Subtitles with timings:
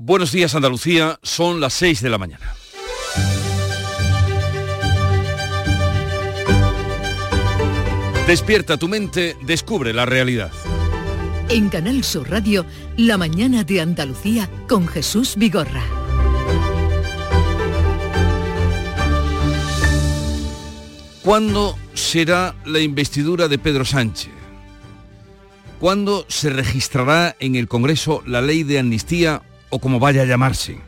[0.00, 2.54] Buenos días Andalucía, son las 6 de la mañana.
[8.28, 10.52] Despierta tu mente, descubre la realidad.
[11.48, 12.64] En Canal Sur Radio,
[12.96, 15.82] La mañana de Andalucía con Jesús Vigorra.
[21.24, 24.30] ¿Cuándo será la investidura de Pedro Sánchez?
[25.80, 30.78] ¿Cuándo se registrará en el Congreso la ley de amnistía o como vaya a llamarse?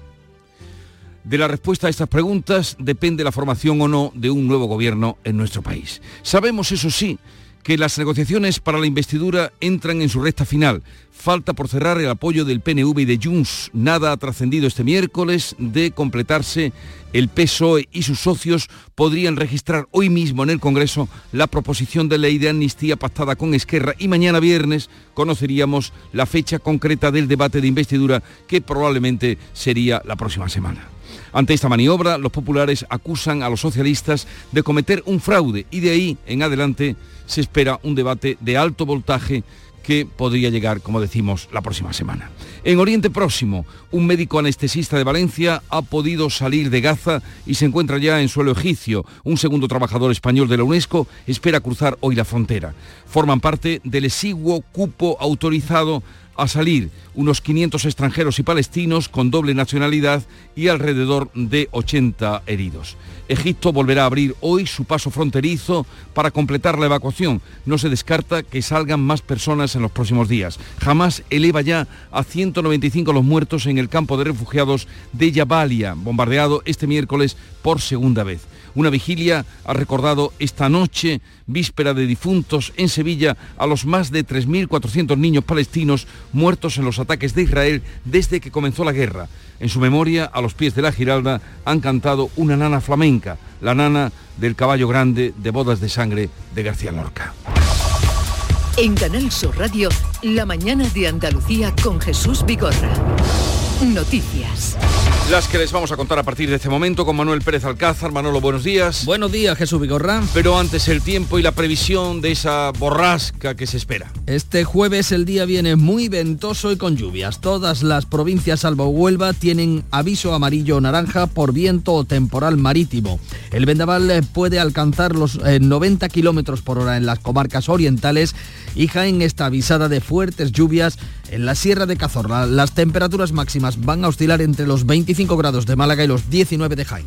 [1.25, 5.19] De la respuesta a estas preguntas depende la formación o no de un nuevo gobierno
[5.25, 6.01] en nuestro país.
[6.23, 7.19] Sabemos, eso sí,
[7.63, 10.83] que las negociaciones para la investidura entran en su recta final.
[11.13, 13.71] Falta por cerrar el apoyo del PNV y de Junts.
[13.75, 16.73] Nada ha trascendido este miércoles de completarse.
[17.13, 22.19] El PSOE y sus socios podrían registrar hoy mismo en el Congreso la proposición de
[22.19, 27.61] ley de amnistía pactada con Esquerra y mañana viernes conoceríamos la fecha concreta del debate
[27.61, 31.00] de investidura que probablemente sería la próxima semana.
[31.33, 35.91] Ante esta maniobra, los populares acusan a los socialistas de cometer un fraude y de
[35.91, 39.45] ahí en adelante se espera un debate de alto voltaje
[39.83, 42.31] que podría llegar, como decimos, la próxima semana.
[42.65, 47.65] En Oriente Próximo, un médico anestesista de Valencia ha podido salir de Gaza y se
[47.65, 49.05] encuentra ya en suelo egipcio.
[49.25, 52.75] Un segundo trabajador español de la UNESCO espera cruzar hoy la frontera.
[53.07, 56.03] Forman parte del exiguo cupo autorizado
[56.41, 60.23] a salir unos 500 extranjeros y palestinos con doble nacionalidad
[60.57, 62.97] y alrededor de 80 heridos.
[63.29, 67.41] Egipto volverá a abrir hoy su paso fronterizo para completar la evacuación.
[67.65, 70.59] No se descarta que salgan más personas en los próximos días.
[70.79, 76.63] Jamás eleva ya a 195 los muertos en el campo de refugiados de Jabalia, bombardeado
[76.65, 78.41] este miércoles por segunda vez.
[78.75, 84.27] Una vigilia ha recordado esta noche, víspera de difuntos, en Sevilla, a los más de
[84.27, 89.29] 3.400 niños palestinos muertos en los ataques de Israel desde que comenzó la guerra.
[89.59, 93.75] En su memoria, a los pies de la Giralda, han cantado una nana flamenca, la
[93.75, 97.35] nana del caballo grande de bodas de sangre de García Lorca.
[98.77, 99.91] En Canal Sur Radio,
[100.23, 102.91] La mañana de Andalucía con Jesús Vigorra.
[103.83, 104.77] Noticias.
[105.31, 108.11] Las que les vamos a contar a partir de este momento con Manuel Pérez Alcázar.
[108.11, 109.05] Manolo, buenos días.
[109.05, 110.25] Buenos días, Jesús Vigorra.
[110.35, 114.11] Pero antes el tiempo y la previsión de esa borrasca que se espera.
[114.27, 117.41] Este jueves el día viene muy ventoso y con lluvias.
[117.41, 123.21] Todas las provincias salvo Huelva tienen aviso amarillo o naranja por viento o temporal marítimo.
[123.53, 128.35] El vendaval eh, puede alcanzar los 90 eh, kilómetros por hora en las comarcas orientales
[128.75, 130.99] y Jaén está avisada de fuertes lluvias
[131.31, 132.47] en la Sierra de Cazorla.
[132.47, 136.77] Las temperaturas máximas van a oscilar entre los 25 grados de Málaga y los 19
[136.77, 137.07] de Jaén.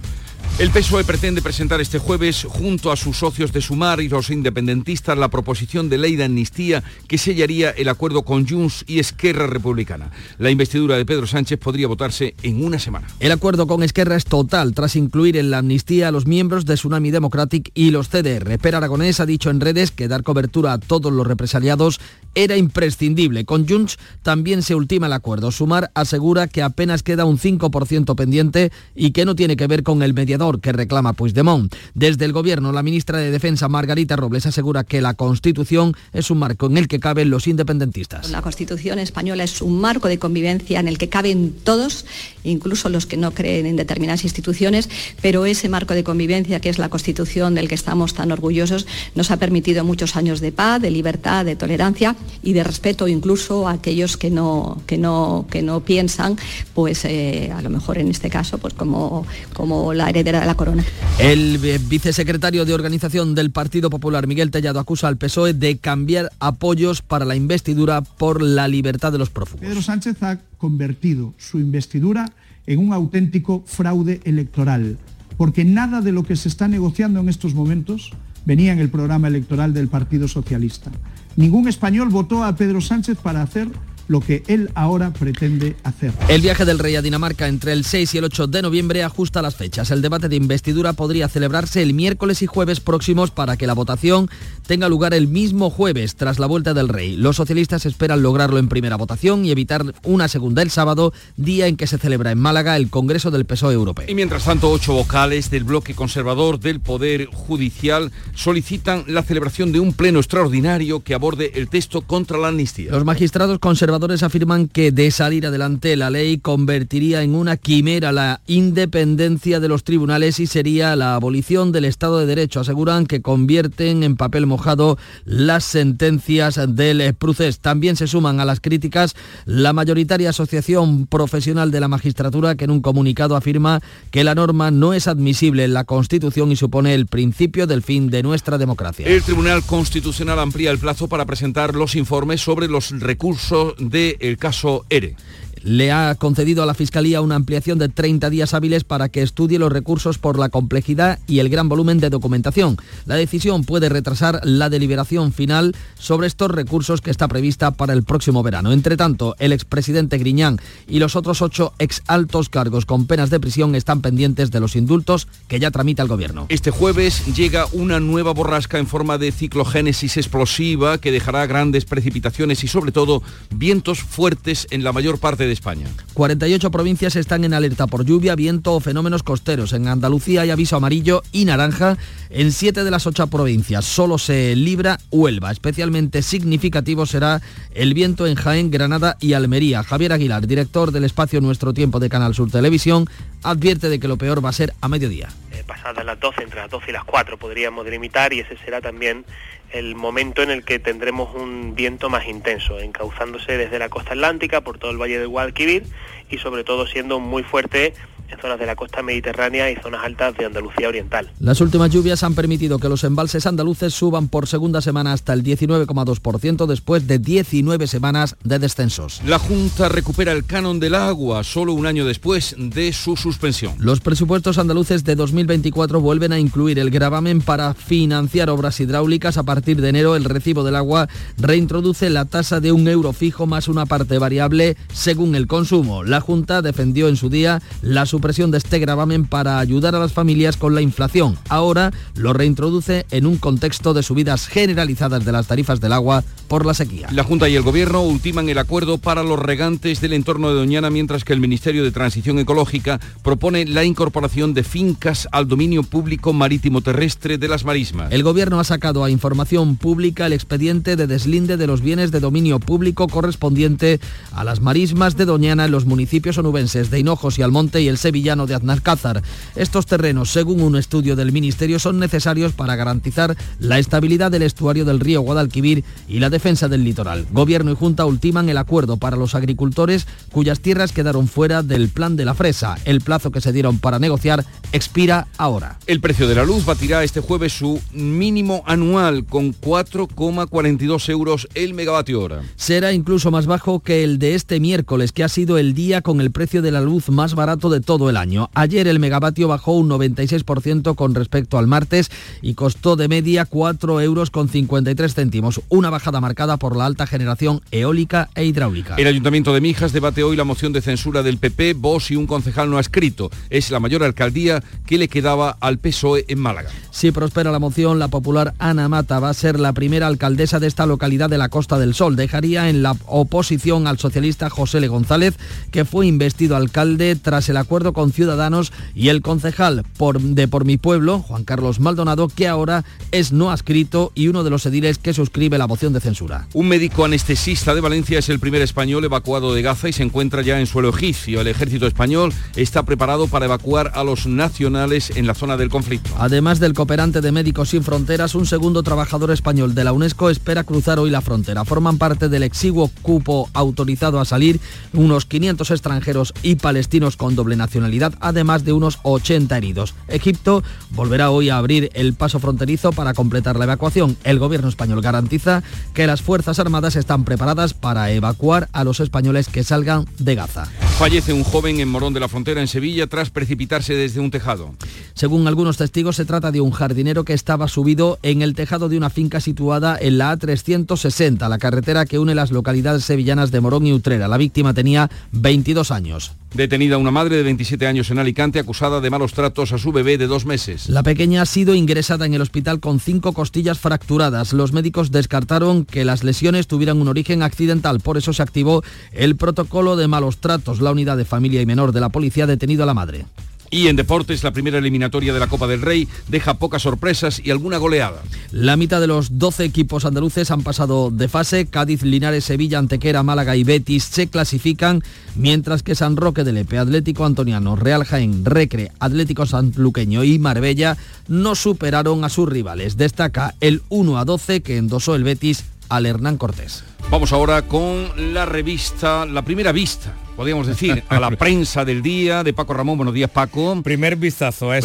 [0.60, 5.18] El PSOE pretende presentar este jueves, junto a sus socios de Sumar y los independentistas,
[5.18, 10.12] la proposición de ley de amnistía que sellaría el acuerdo con Junts y Esquerra Republicana.
[10.38, 13.08] La investidura de Pedro Sánchez podría votarse en una semana.
[13.20, 16.76] El acuerdo con Esquerra es total, tras incluir en la amnistía a los miembros de
[16.76, 18.60] Tsunami Democratic y los CDR.
[18.60, 22.00] Per Aragonés ha dicho en redes que dar cobertura a todos los represaliados
[22.36, 23.44] era imprescindible.
[23.44, 25.52] Con Junts también se ultima el acuerdo.
[25.52, 30.04] Sumar asegura que apenas queda un 5% pendiente y que no tiene que ver con
[30.04, 31.74] el mediador que reclama Puigdemont.
[31.94, 36.40] Desde el Gobierno, la ministra de Defensa, Margarita Robles, asegura que la Constitución es un
[36.40, 38.30] marco en el que caben los independentistas.
[38.30, 42.06] La Constitución española es un marco de convivencia en el que caben todos,
[42.44, 44.90] incluso los que no creen en determinadas instituciones,
[45.22, 49.32] pero ese marco de convivencia que es la Constitución del que estamos tan orgullosos nos
[49.32, 53.74] ha permitido muchos años de paz, de libertad, de tolerancia y de respeto incluso a
[53.74, 56.38] aquellos que no, que no, que no piensan,
[56.74, 60.84] pues eh, a lo mejor en este caso, pues como, como la heredera la corona.
[61.20, 67.02] El vicesecretario de Organización del Partido Popular, Miguel Tellado, acusa al PSOE de cambiar apoyos
[67.02, 69.62] para la investidura por la libertad de los prófugos.
[69.62, 72.32] Pedro Sánchez ha convertido su investidura
[72.66, 74.98] en un auténtico fraude electoral,
[75.38, 78.12] porque nada de lo que se está negociando en estos momentos
[78.46, 80.92] venía en el programa electoral del Partido Socialista.
[81.36, 83.68] Ningún español votó a Pedro Sánchez para hacer
[84.08, 86.14] lo que él ahora pretende hacer.
[86.28, 89.42] El viaje del rey a Dinamarca entre el 6 y el 8 de noviembre ajusta
[89.42, 89.92] las fechas.
[89.92, 94.30] El debate de investidura podría celebrarse el miércoles y jueves próximos para que la votación
[94.68, 97.16] tenga lugar el mismo jueves tras la vuelta del rey.
[97.16, 101.78] Los socialistas esperan lograrlo en primera votación y evitar una segunda el sábado, día en
[101.78, 104.06] que se celebra en Málaga el Congreso del PSOE Europeo.
[104.08, 109.80] Y mientras tanto, ocho vocales del bloque conservador del Poder Judicial solicitan la celebración de
[109.80, 112.92] un pleno extraordinario que aborde el texto contra la amnistía.
[112.92, 118.42] Los magistrados conservadores afirman que de salir adelante la ley convertiría en una quimera la
[118.48, 122.60] independencia de los tribunales y sería la abolición del Estado de Derecho.
[122.60, 127.60] Aseguran que convierten en papel mojado las sentencias del proceso.
[127.62, 129.16] También se suman a las críticas
[129.46, 133.80] la mayoritaria Asociación Profesional de la Magistratura que en un comunicado afirma
[134.12, 138.10] que la norma no es admisible en la Constitución y supone el principio del fin
[138.10, 139.08] de nuestra democracia.
[139.08, 144.86] El Tribunal Constitucional amplía el plazo para presentar los informes sobre los recursos del caso
[144.90, 145.16] ERE
[145.64, 149.60] le ha concedido a la Fiscalía una ampliación de 30 días hábiles para que estudie
[149.60, 152.78] los recursos por la complejidad y el gran volumen de documentación.
[153.06, 158.04] La decisión puede retrasar la deliberación final sobre estos recursos que está prevista para el
[158.04, 158.72] próximo verano.
[158.72, 163.40] Entre tanto, el expresidente Griñán y los otros ocho ex altos cargos con penas de
[163.40, 166.46] prisión están pendientes de los indultos que ya tramita el gobierno.
[166.50, 172.64] Este jueves llega una nueva borrasca en forma de ciclogénesis explosiva que dejará grandes precipitaciones
[172.64, 175.88] y sobre todo vientos fuertes en la mayor parte de España.
[176.14, 179.74] 48 provincias están en alerta por lluvia, viento o fenómenos costeros.
[179.74, 181.98] En Andalucía hay aviso amarillo y naranja
[182.30, 183.86] en siete de las ocho provincias.
[183.86, 185.52] Solo se libra Huelva.
[185.52, 187.42] Especialmente significativo será
[187.74, 189.84] el viento en Jaén, Granada y Almería.
[189.84, 193.08] Javier Aguilar, director del espacio Nuestro Tiempo de Canal Sur Televisión,
[193.44, 195.30] advierte de que lo peor va a ser a mediodía.
[195.52, 198.82] Eh, pasadas las 12, entre las 12 y las 4 podríamos delimitar y ese será
[198.82, 199.26] también
[199.74, 204.62] el momento en el que tendremos un viento más intenso, encauzándose desde la costa atlántica
[204.62, 205.84] por todo el valle del Guadalquivir
[206.30, 207.94] y sobre todo siendo muy fuerte
[208.30, 211.30] en zonas de la costa mediterránea y zonas altas de Andalucía Oriental.
[211.40, 215.44] Las últimas lluvias han permitido que los embalses andaluces suban por segunda semana hasta el
[215.44, 219.22] 19,2% después de 19 semanas de descensos.
[219.26, 223.76] La Junta recupera el canon del agua solo un año después de su suspensión.
[223.80, 229.38] Los presupuestos andaluces de 2024 vuelven a incluir el gravamen para financiar obras hidráulicas.
[229.38, 233.46] A partir de enero el recibo del agua reintroduce la tasa de un euro fijo
[233.46, 236.04] más una parte variable según el consumo.
[236.04, 240.14] La Junta defendió en su día la supresión de este gravamen para ayudar a las
[240.14, 241.36] familias con la inflación.
[241.50, 246.64] Ahora lo reintroduce en un contexto de subidas generalizadas de las tarifas del agua por
[246.64, 247.08] la sequía.
[247.12, 250.92] La Junta y el Gobierno ultiman el acuerdo para los regantes del entorno de Doñana,
[250.92, 256.34] mientras que el Ministerio de Transición Ecológica propone la incorporación de fincas al dominio público
[256.34, 258.12] marítimo terrestre de las marismas.
[258.12, 262.20] El Gobierno ha sacado a información pública el expediente de deslinde de los bienes de
[262.20, 264.00] dominio público correspondiente
[264.34, 267.98] a las marismas de Doñana en los municipios onubenses de Hinojos y Almonte y el
[268.04, 269.24] sevillano de Aznalcázar.
[269.56, 274.84] Estos terrenos, según un estudio del Ministerio, son necesarios para garantizar la estabilidad del estuario
[274.84, 277.26] del río Guadalquivir y la defensa del litoral.
[277.32, 282.18] Gobierno y Junta ultiman el acuerdo para los agricultores cuyas tierras quedaron fuera del plan
[282.18, 282.78] de la fresa.
[282.84, 285.80] El plazo que se dieron para negociar expira ahora.
[285.88, 291.74] El precio de la luz batirá este jueves su mínimo anual con 4,42 euros el
[291.74, 292.42] megavatio hora.
[292.58, 296.20] Será incluso más bajo que el de este miércoles, que ha sido el día con
[296.20, 298.50] el precio de la luz más barato de todo el año.
[298.54, 302.12] Ayer el megavatio bajó un 96% con respecto al martes
[302.42, 307.08] y costó de media 4 euros con 53 céntimos, una bajada marcada por la alta
[307.08, 308.96] generación eólica e hidráulica.
[308.96, 312.28] El Ayuntamiento de Mijas debate hoy la moción de censura del PP, vos y un
[312.28, 313.30] concejal no ha escrito.
[313.50, 316.70] Es la mayor alcaldía que le quedaba al PSOE en Málaga.
[316.94, 320.68] Si prospera la moción, la popular Ana Mata va a ser la primera alcaldesa de
[320.68, 322.16] esta localidad de la Costa del Sol.
[322.16, 325.36] Dejaría en la oposición al socialista José Le González,
[325.72, 330.66] que fue investido alcalde tras el acuerdo con Ciudadanos y el concejal por, de Por
[330.66, 335.00] Mi Pueblo, Juan Carlos Maldonado, que ahora es no adscrito y uno de los ediles
[335.00, 336.48] que suscribe la moción de censura.
[336.54, 340.44] Un médico anestesista de Valencia es el primer español evacuado de Gaza y se encuentra
[340.44, 341.42] ya en suelo egipcio.
[341.42, 346.12] El ejército español está preparado para evacuar a los nacionales en la zona del conflicto.
[346.20, 350.66] Además del cooperante de Médicos Sin Fronteras, un segundo trabajador español de la UNESCO espera
[350.66, 351.64] cruzar hoy la frontera.
[351.64, 354.60] Forman parte del exiguo cupo autorizado a salir
[354.92, 359.96] unos 500 extranjeros y palestinos con doble nacionalidad, además de unos 80 heridos.
[360.10, 364.18] Egipto volverá hoy a abrir el paso fronterizo para completar la evacuación.
[364.26, 365.64] El gobierno español garantiza
[365.94, 370.68] que las Fuerzas Armadas están preparadas para evacuar a los españoles que salgan de Gaza.
[370.98, 374.74] Fallece un joven en Morón de la Frontera, en Sevilla, tras precipitarse desde un tejado.
[375.14, 378.98] Según algunos testigos, se trata de un jardinero que estaba subido en el tejado de
[378.98, 383.88] una finca situada en la A360, la carretera que une las localidades sevillanas de Morón
[383.88, 384.28] y Utrera.
[384.28, 386.34] La víctima tenía 22 años.
[386.54, 390.20] Detenida una madre de 27 años en Alicante acusada de malos tratos a su bebé
[390.20, 390.88] de dos meses.
[390.88, 394.54] La pequeña ha sido ingresada en el hospital con cinco costillas fracturadas.
[394.54, 398.02] Los médicos descartaron que las lesiones tuvieran un origen accidental.
[398.02, 400.80] Por eso se activó el protocolo de malos tratos.
[400.80, 403.26] La unidad de familia y menor de la policía ha detenido a la madre.
[403.74, 407.50] Y en deportes, la primera eliminatoria de la Copa del Rey deja pocas sorpresas y
[407.50, 408.22] alguna goleada.
[408.52, 411.66] La mitad de los 12 equipos andaluces han pasado de fase.
[411.66, 415.02] Cádiz, Linares, Sevilla, Antequera, Málaga y Betis se clasifican,
[415.34, 420.96] mientras que San Roque de Lepe, Atlético Antoniano, Real Jaén, Recre, Atlético Sanluqueño y Marbella
[421.28, 422.96] no superaron a sus rivales.
[422.96, 426.84] Destaca el 1 a 12 que endosó el Betis al Hernán Cortés.
[427.10, 432.44] Vamos ahora con la revista, la primera vista podríamos decir, a la prensa del día
[432.44, 432.98] de Paco Ramón.
[432.98, 433.82] Buenos días, Paco.
[433.84, 434.78] Primer vistazo a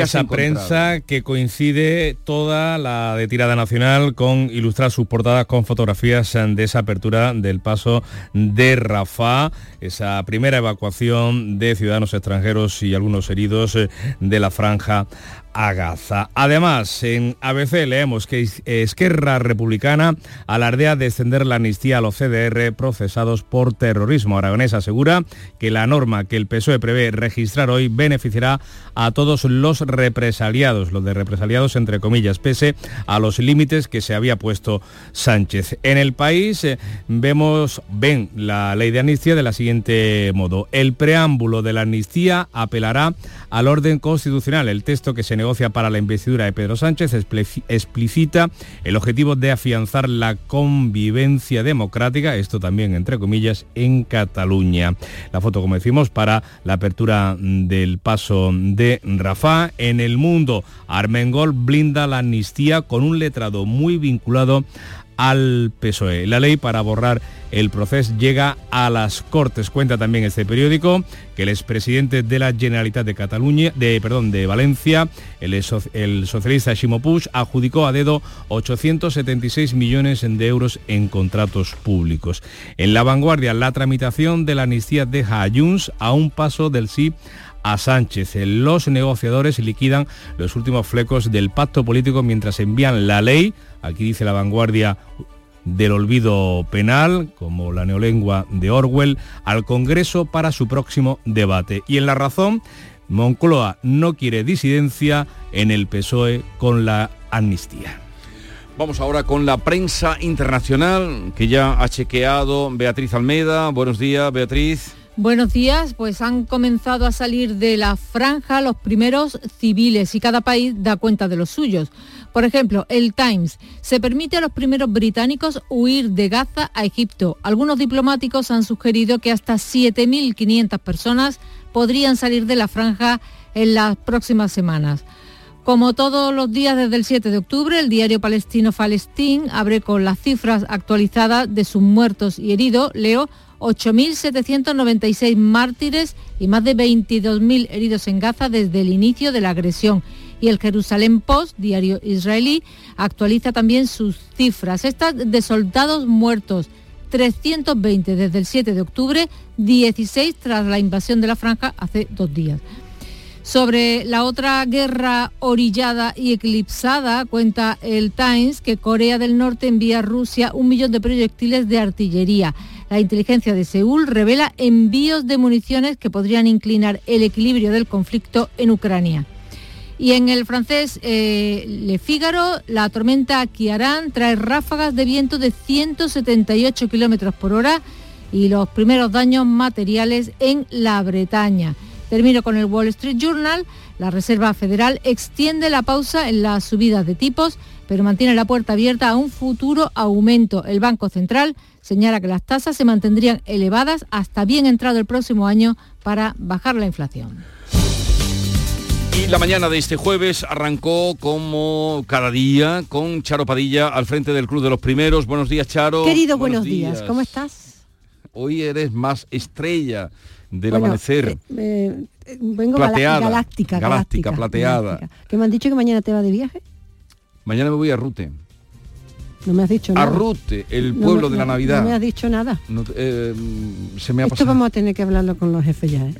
[0.00, 6.32] esa, prensa que coincide toda la de tirada nacional con ilustrar sus portadas con fotografías
[6.32, 8.02] de esa apertura del paso
[8.32, 13.88] de Rafa, esa primera evacuación de ciudadanos extranjeros y algunos heridos eh,
[14.20, 15.06] de la franja
[15.56, 16.28] a Gaza.
[16.34, 20.14] Además, en ABC leemos que Esquerra Republicana
[20.46, 24.36] alardea de extender la amnistía a los CDR procesados por terrorismo.
[24.36, 25.24] Aragonés asegura
[25.58, 28.60] que la norma que el PSOE prevé registrar hoy beneficiará
[28.94, 32.74] a todos los represaliados, los de represaliados entre comillas, pese
[33.06, 34.82] a los límites que se había puesto
[35.12, 35.78] Sánchez.
[35.82, 40.68] En el país eh, vemos, ven la ley de amnistía de la siguiente modo.
[40.70, 43.14] El preámbulo de la amnistía apelará
[43.48, 44.68] al orden constitucional.
[44.68, 48.50] El texto que se para la investidura de Pedro Sánchez explicita
[48.84, 54.94] el objetivo de afianzar la convivencia democrática, esto también entre comillas, en Cataluña.
[55.32, 59.70] La foto, como decimos, para la apertura del paso de Rafah.
[59.78, 64.64] En el mundo, Armengol blinda la amnistía con un letrado muy vinculado
[65.16, 66.26] al PSOE.
[66.26, 67.20] La ley para borrar
[67.50, 69.70] el proceso llega a las Cortes.
[69.70, 71.04] Cuenta también este periódico
[71.36, 75.08] que el expresidente de la Generalitat de Cataluña, de, perdón, de Valencia,
[75.40, 75.62] el,
[76.26, 82.42] socialista Ximo Puig, adjudicó a dedo 876 millones de euros en contratos públicos.
[82.76, 86.88] En la vanguardia, la tramitación de la amnistía deja a Junts a un paso del
[86.88, 87.12] sí
[87.62, 88.36] a Sánchez.
[88.46, 90.06] Los negociadores liquidan
[90.38, 94.98] los últimos flecos del pacto político mientras envían la ley, aquí dice la vanguardia
[95.64, 101.82] del olvido penal, como la neolengua de Orwell, al Congreso para su próximo debate.
[101.86, 102.62] Y en la razón,
[103.08, 108.00] Moncloa no quiere disidencia en el PSOE con la amnistía.
[108.78, 113.70] Vamos ahora con la prensa internacional que ya ha chequeado Beatriz Almeda.
[113.70, 114.94] Buenos días, Beatriz.
[115.18, 120.42] Buenos días, pues han comenzado a salir de la franja los primeros civiles y cada
[120.42, 121.90] país da cuenta de los suyos.
[122.34, 127.38] Por ejemplo, el Times se permite a los primeros británicos huir de Gaza a Egipto.
[127.42, 131.40] Algunos diplomáticos han sugerido que hasta 7.500 personas
[131.72, 133.22] podrían salir de la franja
[133.54, 135.02] en las próximas semanas.
[135.64, 140.04] Como todos los días desde el 7 de octubre, el diario palestino Falestín abre con
[140.04, 142.90] las cifras actualizadas de sus muertos y heridos.
[142.94, 149.50] Leo 8.796 mártires y más de 22.000 heridos en Gaza desde el inicio de la
[149.50, 150.02] agresión.
[150.40, 152.62] Y el Jerusalén Post, diario israelí,
[152.96, 154.84] actualiza también sus cifras.
[154.84, 156.68] Estas de soldados muertos,
[157.10, 162.32] 320 desde el 7 de octubre, 16 tras la invasión de la franja hace dos
[162.32, 162.60] días.
[163.46, 170.00] Sobre la otra guerra orillada y eclipsada, cuenta el Times que Corea del Norte envía
[170.00, 172.56] a Rusia un millón de proyectiles de artillería.
[172.88, 178.48] La inteligencia de Seúl revela envíos de municiones que podrían inclinar el equilibrio del conflicto
[178.58, 179.26] en Ucrania.
[179.98, 185.50] Y en el francés eh, Le Figaro, la tormenta Kiaran trae ráfagas de viento de
[185.50, 187.80] 178 kilómetros por hora
[188.30, 191.74] y los primeros daños materiales en la Bretaña.
[192.10, 193.66] Termino con el Wall Street Journal.
[193.98, 198.74] La Reserva Federal extiende la pausa en las subidas de tipos, pero mantiene la puerta
[198.74, 200.64] abierta a un futuro aumento.
[200.64, 205.46] El Banco Central señala que las tasas se mantendrían elevadas hasta bien entrado el próximo
[205.46, 207.44] año para bajar la inflación.
[209.16, 214.32] Y la mañana de este jueves arrancó como cada día con Charo Padilla al frente
[214.32, 215.26] del Club de los Primeros.
[215.26, 216.04] Buenos días, Charo.
[216.04, 217.02] Querido, buenos, días.
[217.02, 217.84] ¿Cómo estás?
[218.32, 220.10] Hoy eres más estrella
[220.50, 221.38] del amanecer.
[221.56, 225.08] Eh, eh, vengo galáctica, galáctica, galáctica, plateada.
[225.28, 226.62] ¿Que me han dicho que mañana te va de viaje?
[227.44, 228.32] Mañana me voy a Rute.
[229.46, 230.08] No me has dicho nada.
[230.08, 231.78] Arrute, el pueblo de la Navidad.
[231.82, 232.60] No me has dicho nada.
[232.94, 233.34] Eh,
[233.96, 236.04] se me ha Esto vamos a tener que hablarlo con los jefes ya.
[236.04, 236.14] ¿eh?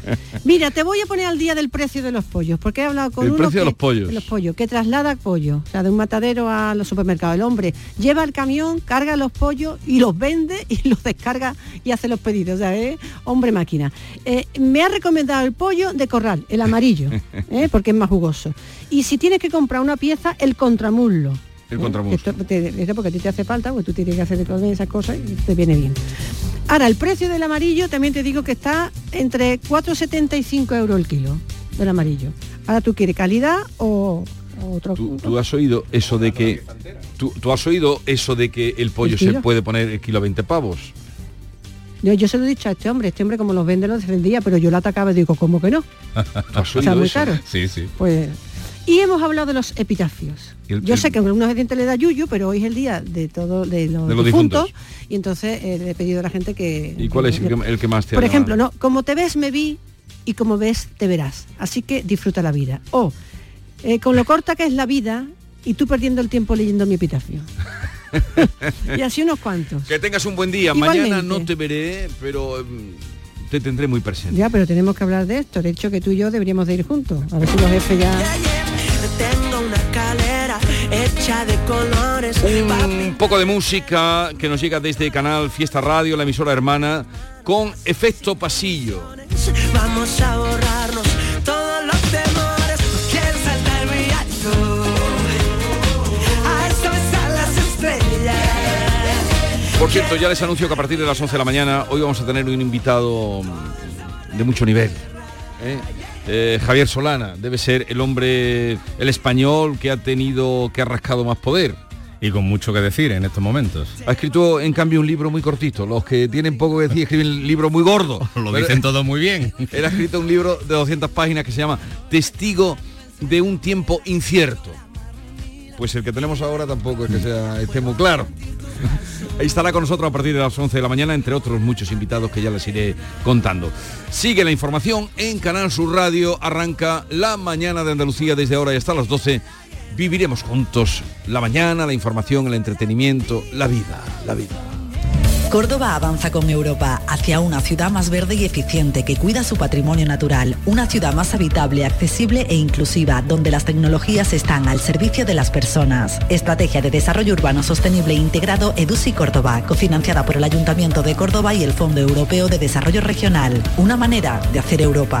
[0.44, 3.10] Mira, te voy a poner al día del precio de los pollos, porque he hablado
[3.10, 4.08] con el uno precio que, de los pollos.
[4.08, 7.34] de los pollos, que traslada pollo, o sea, de un matadero a los supermercados.
[7.34, 11.90] El hombre lleva el camión, carga los pollos y los vende y los descarga y
[11.90, 12.56] hace los pedidos.
[12.56, 12.96] O sea, ¿eh?
[13.24, 13.92] hombre máquina.
[14.24, 17.10] Eh, me ha recomendado el pollo de corral, el amarillo,
[17.72, 18.54] porque es más jugoso.
[18.88, 21.32] Y si tienes que comprar una pieza, el contramuslo
[21.70, 22.16] El contramundo.
[22.16, 25.18] Esto, porque a ti te hace falta, porque tú tienes que hacer todas esas cosas
[25.18, 25.94] y te viene bien.
[26.68, 31.38] Ahora, el precio del amarillo también te digo que está entre 4,75 euros el kilo
[31.78, 32.30] del amarillo.
[32.66, 34.24] Ahora tú quieres calidad o,
[34.70, 34.94] otro.
[34.94, 36.62] ¿Tú, has oído eso de que
[37.16, 40.42] tú, has oído eso de que el pollo se puede poner el kilo a 20
[40.42, 40.78] pavos?
[42.02, 44.40] Yo, se lo he dicho a este hombre, este hombre como los vende los defendía,
[44.40, 45.82] pero yo lo atacaba y digo, ¿cómo que no?
[46.54, 47.36] o sea, muy caro.
[47.44, 47.88] Sí, sí.
[47.98, 48.28] Pues
[48.88, 50.56] y hemos hablado de los epitafios.
[50.66, 53.28] Yo sé que a algunos gente le da yuyu, pero hoy es el día de
[53.28, 54.72] todo de los, difuntos,
[55.10, 56.94] y entonces eh, le he pedido a la gente que.
[56.96, 59.78] ¿Y cuál es el que, más te Por ejemplo, no, como te ves me vi
[60.24, 61.46] y como ves te verás.
[61.58, 62.80] Así que disfruta la vida.
[62.90, 63.12] O
[63.82, 65.26] eh, con lo corta que es la vida
[65.66, 67.40] y tú perdiendo el tiempo leyendo mi epitafio.
[68.96, 69.84] y así unos cuantos.
[69.84, 70.72] Que tengas un buen día.
[70.72, 72.94] Mañana no te veré, pero em,
[73.50, 74.34] te tendré muy presente.
[74.34, 75.60] Ya, pero tenemos que hablar de esto.
[75.60, 77.30] De hecho, que tú y yo deberíamos de ir juntos.
[77.32, 78.67] A ver si los jefes ya
[80.90, 82.42] hecha de colores.
[82.42, 87.04] Un poco de música que nos llega desde Canal Fiesta Radio, la emisora hermana,
[87.44, 89.02] con efecto pasillo.
[89.72, 91.06] Vamos a borrarnos
[91.44, 92.80] todos los temores,
[93.10, 94.84] quiero saltar muy alto.
[96.44, 98.36] A las estrellas.
[99.78, 102.00] Por cierto, ya les anuncio que a partir de las 11 de la mañana hoy
[102.00, 103.42] vamos a tener un invitado
[104.32, 104.90] de mucho nivel.
[105.62, 105.78] ¿eh?
[106.28, 111.24] Eh, Javier Solana debe ser el hombre, el español que ha tenido, que ha rascado
[111.24, 111.74] más poder.
[112.20, 113.88] Y con mucho que decir en estos momentos.
[114.06, 115.86] Ha escrito en cambio un libro muy cortito.
[115.86, 118.28] Los que tienen poco que decir escriben libro muy gordo.
[118.34, 119.54] Lo dicen todo muy bien.
[119.70, 121.78] Él ha escrito un libro de 200 páginas que se llama
[122.10, 122.76] Testigo
[123.20, 124.70] de un tiempo incierto.
[125.78, 128.26] Pues el que tenemos ahora tampoco es que sea, esté muy claro.
[129.38, 132.30] Estará con nosotros a partir de las 11 de la mañana, entre otros muchos invitados
[132.30, 132.94] que ya les iré
[133.24, 133.70] contando.
[134.10, 136.38] Sigue la información en Canal Sur Radio.
[136.40, 139.40] Arranca la mañana de Andalucía desde ahora y hasta las 12.
[139.96, 144.77] Viviremos juntos la mañana, la información, el entretenimiento, la vida, la vida.
[145.50, 150.04] Córdoba avanza con Europa hacia una ciudad más verde y eficiente que cuida su patrimonio
[150.04, 155.32] natural, una ciudad más habitable, accesible e inclusiva, donde las tecnologías están al servicio de
[155.32, 156.18] las personas.
[156.28, 161.54] Estrategia de Desarrollo Urbano Sostenible e Integrado EDUSI Córdoba, cofinanciada por el Ayuntamiento de Córdoba
[161.54, 163.62] y el Fondo Europeo de Desarrollo Regional.
[163.78, 165.20] Una manera de hacer Europa.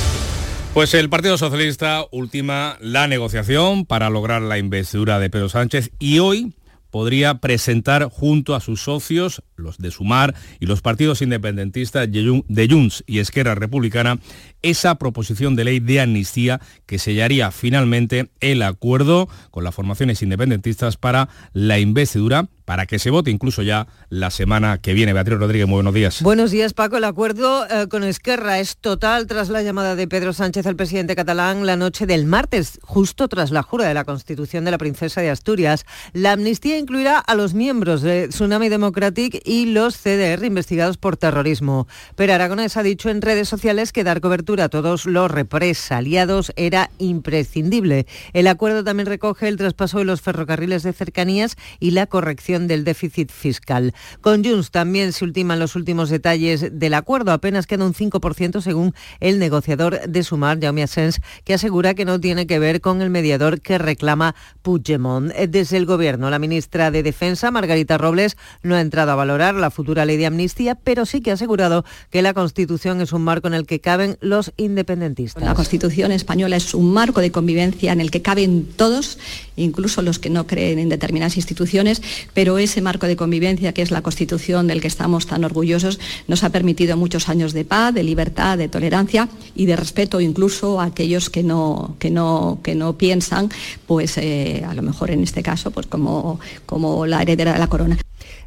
[0.73, 6.19] Pues el Partido Socialista ultima la negociación para lograr la investidura de Pedro Sánchez y
[6.19, 6.53] hoy
[6.91, 13.03] podría presentar junto a sus socios, los de Sumar y los partidos independentistas de Junts
[13.05, 14.19] y Esquerra Republicana,
[14.61, 20.95] esa proposición de ley de amnistía que sellaría finalmente el acuerdo con las formaciones independentistas
[20.95, 25.11] para la investidura para que se vote incluso ya la semana que viene.
[25.11, 26.21] Beatriz Rodríguez, muy buenos días.
[26.21, 26.95] Buenos días, Paco.
[26.95, 31.13] El acuerdo eh, con Esquerra es total tras la llamada de Pedro Sánchez al presidente
[31.13, 35.19] catalán la noche del martes, justo tras la jura de la Constitución de la Princesa
[35.19, 35.85] de Asturias.
[36.13, 41.89] La amnistía incluirá a los miembros de Tsunami Democratic y los CDR investigados por terrorismo.
[42.15, 46.89] Pero Aragonés ha dicho en redes sociales que dar cobertura a todos los represaliados era
[46.99, 48.07] imprescindible.
[48.31, 52.83] El acuerdo también recoge el traspaso de los ferrocarriles de cercanías y la corrección del
[52.83, 53.93] déficit fiscal.
[54.21, 57.31] Con Junts también se ultiman los últimos detalles del acuerdo.
[57.31, 62.19] Apenas queda un 5% según el negociador de Sumar, Jaume Asens, que asegura que no
[62.19, 65.33] tiene que ver con el mediador que reclama Puigdemont.
[65.33, 69.71] Desde el Gobierno, la ministra de Defensa, Margarita Robles, no ha entrado a valorar la
[69.71, 73.47] futura ley de amnistía, pero sí que ha asegurado que la Constitución es un marco
[73.47, 75.43] en el que caben los independentistas.
[75.43, 79.17] La Constitución española es un marco de convivencia en el que caben todos,
[79.61, 82.01] incluso los que no creen en determinadas instituciones,
[82.33, 86.43] pero ese marco de convivencia que es la Constitución del que estamos tan orgullosos nos
[86.43, 90.85] ha permitido muchos años de paz, de libertad, de tolerancia y de respeto incluso a
[90.85, 93.49] aquellos que no, que no, que no piensan,
[93.87, 97.67] pues eh, a lo mejor en este caso, pues como, como la heredera de la
[97.67, 97.97] corona.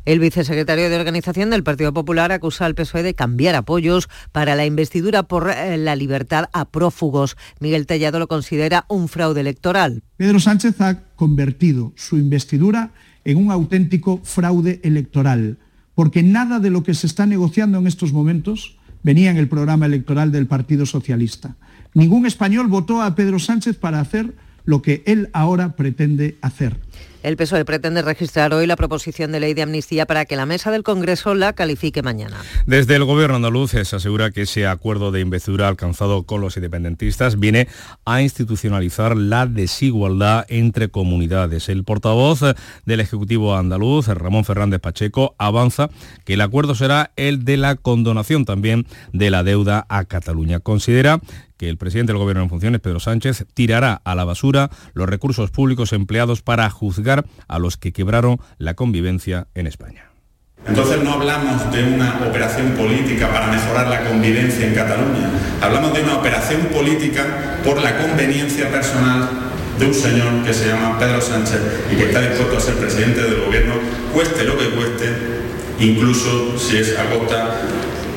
[0.05, 4.67] El vicesecretario de Organización del Partido Popular acusa al PSOE de cambiar apoyos para la
[4.67, 7.39] investidura por eh, la libertad a prófugos.
[7.59, 10.03] Miguel Tellado lo considera un fraude electoral.
[10.19, 12.91] Pedro Sánchez ha convertido su investidura
[13.25, 15.57] en un auténtico fraude electoral,
[15.95, 19.87] porque nada de lo que se está negociando en estos momentos venía en el programa
[19.87, 21.57] electoral del Partido Socialista.
[21.95, 24.35] Ningún español votó a Pedro Sánchez para hacer
[24.67, 26.79] lo que él ahora pretende hacer.
[27.25, 30.71] El PSOE pretende registrar hoy la proposición de ley de amnistía para que la mesa
[30.71, 32.37] del Congreso la califique mañana.
[32.67, 37.41] Desde el gobierno andaluz se asegura que ese acuerdo de investidura alcanzado con los independentistas
[37.41, 37.67] viene
[38.05, 41.71] a institucionalizar la desigualdad entre comunidades.
[41.71, 42.41] El portavoz
[42.85, 45.89] del Ejecutivo andaluz, Ramón Fernández Pacheco, avanza
[46.27, 50.61] que el acuerdo será el de la condonación también de la deuda a Cataluña.
[50.61, 51.23] Considera
[51.65, 55.51] que el presidente del Gobierno en funciones, Pedro Sánchez, tirará a la basura los recursos
[55.51, 60.11] públicos empleados para juzgar a los que quebraron la convivencia en España.
[60.67, 65.31] Entonces no hablamos de una operación política para mejorar la convivencia en Cataluña,
[65.63, 69.29] hablamos de una operación política por la conveniencia personal
[69.79, 71.61] de un señor que se llama Pedro Sánchez
[71.93, 73.75] y que está dispuesto a ser presidente del gobierno,
[74.13, 75.09] cueste lo que cueste,
[75.81, 77.57] incluso si es a costa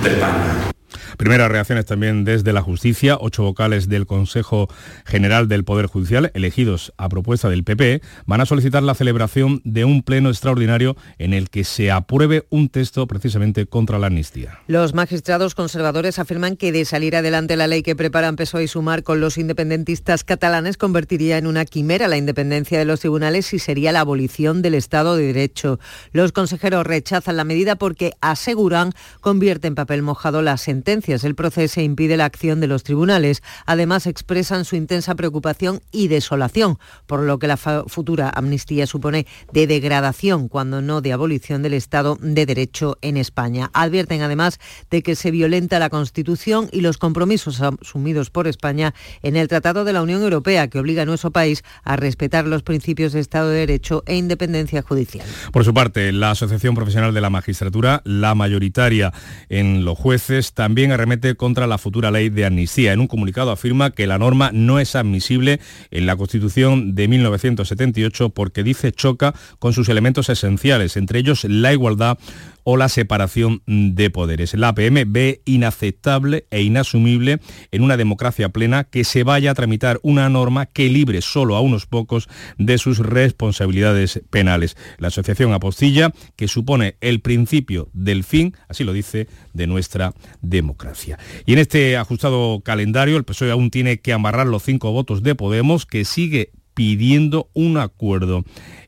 [0.03, 0.76] de España.
[1.17, 4.67] Primeras reacciones también desde la justicia, ocho vocales del Consejo
[5.03, 9.83] General del Poder Judicial, elegidos a propuesta del PP, van a solicitar la celebración de
[9.83, 14.59] un pleno extraordinario en el que se apruebe un texto precisamente contra la amnistía.
[14.67, 19.01] Los magistrados conservadores afirman que de salir adelante la ley que preparan PSOE y Sumar
[19.01, 23.91] con los independentistas catalanes convertiría en una quimera la independencia de los tribunales y sería
[23.91, 25.79] la abolición del Estado de Derecho.
[26.11, 31.81] Los consejeros rechazan la medida porque aseguran convierte en papel mojado la sentencia el proceso
[31.81, 33.41] impide la acción de los tribunales.
[33.65, 39.67] Además, expresan su intensa preocupación y desolación por lo que la futura amnistía supone de
[39.67, 43.69] degradación, cuando no de abolición del Estado de Derecho en España.
[43.73, 44.59] Advierten además
[44.91, 48.93] de que se violenta la Constitución y los compromisos asumidos por España
[49.23, 52.63] en el Tratado de la Unión Europea, que obliga a nuestro país a respetar los
[52.63, 55.25] principios de Estado de Derecho e independencia judicial.
[55.51, 59.13] Por su parte, la Asociación Profesional de la Magistratura, la mayoritaria
[59.49, 62.93] en los jueces, también remete contra la futura ley de amnistía.
[62.93, 65.59] En un comunicado afirma que la norma no es admisible
[65.91, 71.71] en la Constitución de 1978 porque dice choca con sus elementos esenciales, entre ellos la
[71.73, 72.17] igualdad
[72.69, 74.53] o la separación de poderes.
[74.53, 77.39] La APM ve inaceptable e inasumible
[77.71, 81.61] en una democracia plena que se vaya a tramitar una norma que libre solo a
[81.61, 82.27] unos pocos
[82.57, 84.75] de sus responsabilidades penales.
[84.97, 91.17] La asociación apostilla que supone el principio del fin, así lo dice, de nuestra democracia.
[91.45, 95.35] Y en este ajustado calendario el PSOE aún tiene que amarrar los cinco votos de
[95.35, 98.43] Podemos que sigue pidiendo un acuerdo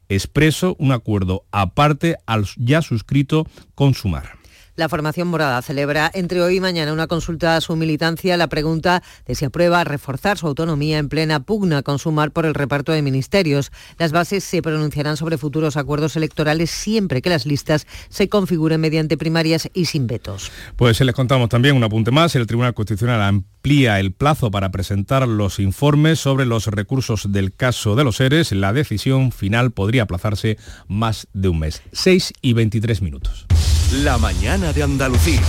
[0.10, 4.38] expreso un acuerdo aparte al ya suscrito con Sumar.
[4.80, 9.04] La formación morada celebra entre hoy y mañana una consulta a su militancia la pregunta
[9.28, 13.02] de si aprueba reforzar su autonomía en plena pugna con sumar por el reparto de
[13.02, 13.74] ministerios.
[13.98, 19.18] Las bases se pronunciarán sobre futuros acuerdos electorales siempre que las listas se configuren mediante
[19.18, 20.50] primarias y sin vetos.
[20.78, 22.34] Pues les contamos también un apunte más.
[22.38, 27.98] El Tribunal Constitucional amplía el plazo para presentar los informes sobre los recursos del caso
[27.98, 28.54] de los seres.
[28.54, 31.82] La decisión final podría aplazarse más de un mes.
[31.92, 33.46] 6 y 23 minutos.
[33.91, 35.41] La mañana de Andalucía.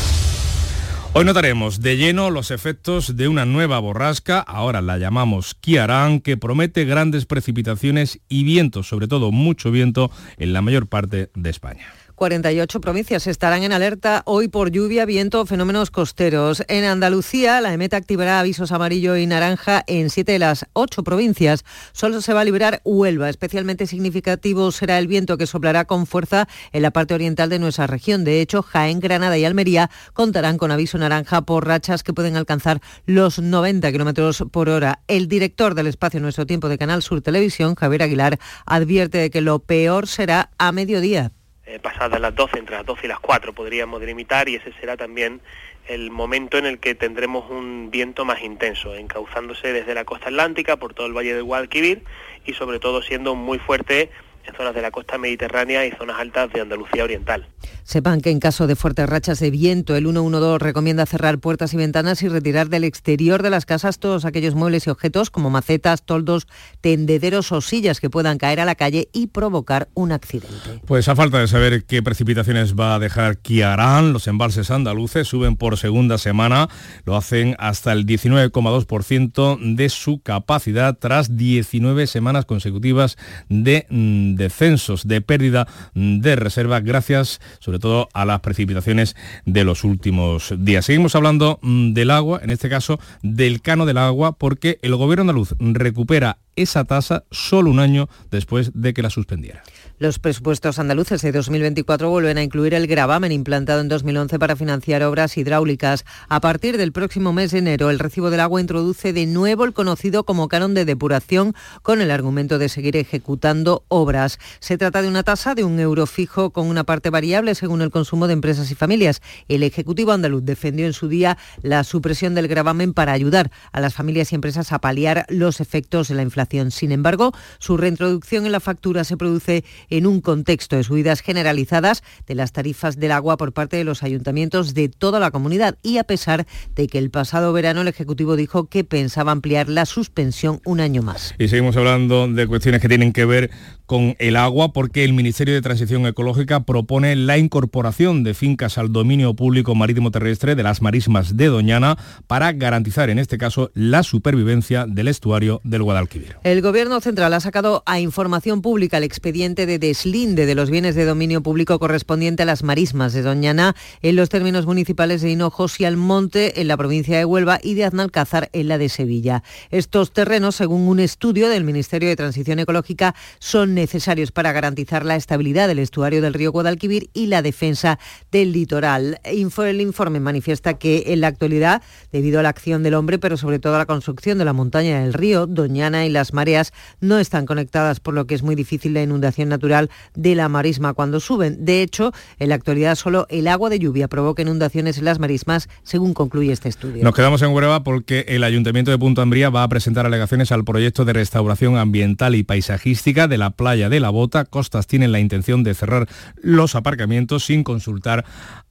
[1.12, 6.38] Hoy notaremos de lleno los efectos de una nueva borrasca, ahora la llamamos Kiarán, que
[6.38, 11.92] promete grandes precipitaciones y viento, sobre todo mucho viento, en la mayor parte de España.
[12.20, 16.62] 48 provincias estarán en alerta hoy por lluvia, viento o fenómenos costeros.
[16.68, 21.64] En Andalucía, la EMET activará avisos amarillo y naranja en siete de las ocho provincias.
[21.92, 23.30] Solo se va a liberar Huelva.
[23.30, 27.86] Especialmente significativo será el viento que soplará con fuerza en la parte oriental de nuestra
[27.86, 28.22] región.
[28.22, 32.82] De hecho, Jaén, Granada y Almería contarán con aviso naranja por rachas que pueden alcanzar
[33.06, 35.00] los 90 kilómetros por hora.
[35.08, 39.40] El director del espacio Nuestro Tiempo de Canal Sur Televisión, Javier Aguilar, advierte de que
[39.40, 41.32] lo peor será a mediodía.
[41.70, 44.96] Eh, pasadas las 12, entre las 12 y las 4 podríamos delimitar y ese será
[44.96, 45.40] también
[45.86, 50.78] el momento en el que tendremos un viento más intenso, encauzándose desde la costa atlántica
[50.78, 52.02] por todo el valle del Guadalquivir
[52.44, 54.10] y sobre todo siendo muy fuerte
[54.46, 57.46] en zonas de la costa mediterránea y zonas altas de Andalucía Oriental.
[57.84, 61.76] Sepan que en caso de fuertes rachas de viento, el 112 recomienda cerrar puertas y
[61.76, 66.04] ventanas y retirar del exterior de las casas todos aquellos muebles y objetos como macetas,
[66.04, 66.46] toldos,
[66.80, 70.80] tendederos o sillas que puedan caer a la calle y provocar un accidente.
[70.86, 75.56] Pues a falta de saber qué precipitaciones va a dejar Kiarán, los embalses andaluces suben
[75.56, 76.68] por segunda semana,
[77.04, 83.16] lo hacen hasta el 19,2% de su capacidad tras 19 semanas consecutivas
[83.48, 89.84] de mm, descensos, de pérdida de reserva gracias sobre todo a las precipitaciones de los
[89.84, 90.86] últimos días.
[90.86, 95.22] Seguimos hablando mm, del agua, en este caso del cano del agua, porque el gobierno
[95.22, 99.62] andaluz recupera esa tasa solo un año después de que la suspendiera.
[100.00, 105.02] Los presupuestos andaluces de 2024 vuelven a incluir el gravamen implantado en 2011 para financiar
[105.02, 106.06] obras hidráulicas.
[106.30, 109.74] A partir del próximo mes de enero, el recibo del agua introduce de nuevo el
[109.74, 114.38] conocido como canon de depuración con el argumento de seguir ejecutando obras.
[114.60, 117.90] Se trata de una tasa de un euro fijo con una parte variable según el
[117.90, 119.20] consumo de empresas y familias.
[119.48, 123.92] El Ejecutivo andaluz defendió en su día la supresión del gravamen para ayudar a las
[123.92, 126.49] familias y empresas a paliar los efectos de la inflación.
[126.70, 132.02] Sin embargo, su reintroducción en la factura se produce en un contexto de subidas generalizadas
[132.26, 135.98] de las tarifas del agua por parte de los ayuntamientos de toda la comunidad y
[135.98, 140.60] a pesar de que el pasado verano el Ejecutivo dijo que pensaba ampliar la suspensión
[140.64, 141.34] un año más.
[141.38, 143.50] Y seguimos hablando de cuestiones que tienen que ver
[143.90, 148.92] con el agua porque el Ministerio de Transición Ecológica propone la incorporación de fincas al
[148.92, 151.98] dominio público marítimo terrestre de las marismas de Doñana
[152.28, 156.36] para garantizar en este caso la supervivencia del estuario del Guadalquivir.
[156.44, 160.94] El Gobierno Central ha sacado a información pública el expediente de deslinde de los bienes
[160.94, 165.80] de dominio público correspondiente a las marismas de Doñana en los términos municipales de Hinojos
[165.80, 169.42] y Almonte en la provincia de Huelva y de Aznalcázar en la de Sevilla.
[169.72, 175.16] Estos terrenos, según un estudio del Ministerio de Transición Ecológica, son necesarios para garantizar la
[175.16, 177.98] estabilidad del estuario del río Guadalquivir y la defensa
[178.30, 179.18] del litoral.
[179.24, 183.58] El informe manifiesta que en la actualidad, debido a la acción del hombre, pero sobre
[183.58, 187.46] todo a la construcción de la montaña del río, Doñana y las mareas no están
[187.46, 191.64] conectadas, por lo que es muy difícil la inundación natural de la marisma cuando suben.
[191.64, 195.68] De hecho, en la actualidad solo el agua de lluvia provoca inundaciones en las marismas,
[195.82, 197.02] según concluye este estudio.
[197.02, 200.64] Nos quedamos en Huelva porque el Ayuntamiento de Punto Ambría va a presentar alegaciones al
[200.64, 204.44] proyecto de restauración ambiental y paisajística de la playa de la Bota.
[204.44, 206.08] Costas tienen la intención de cerrar
[206.42, 208.24] los aparcamientos sin consultar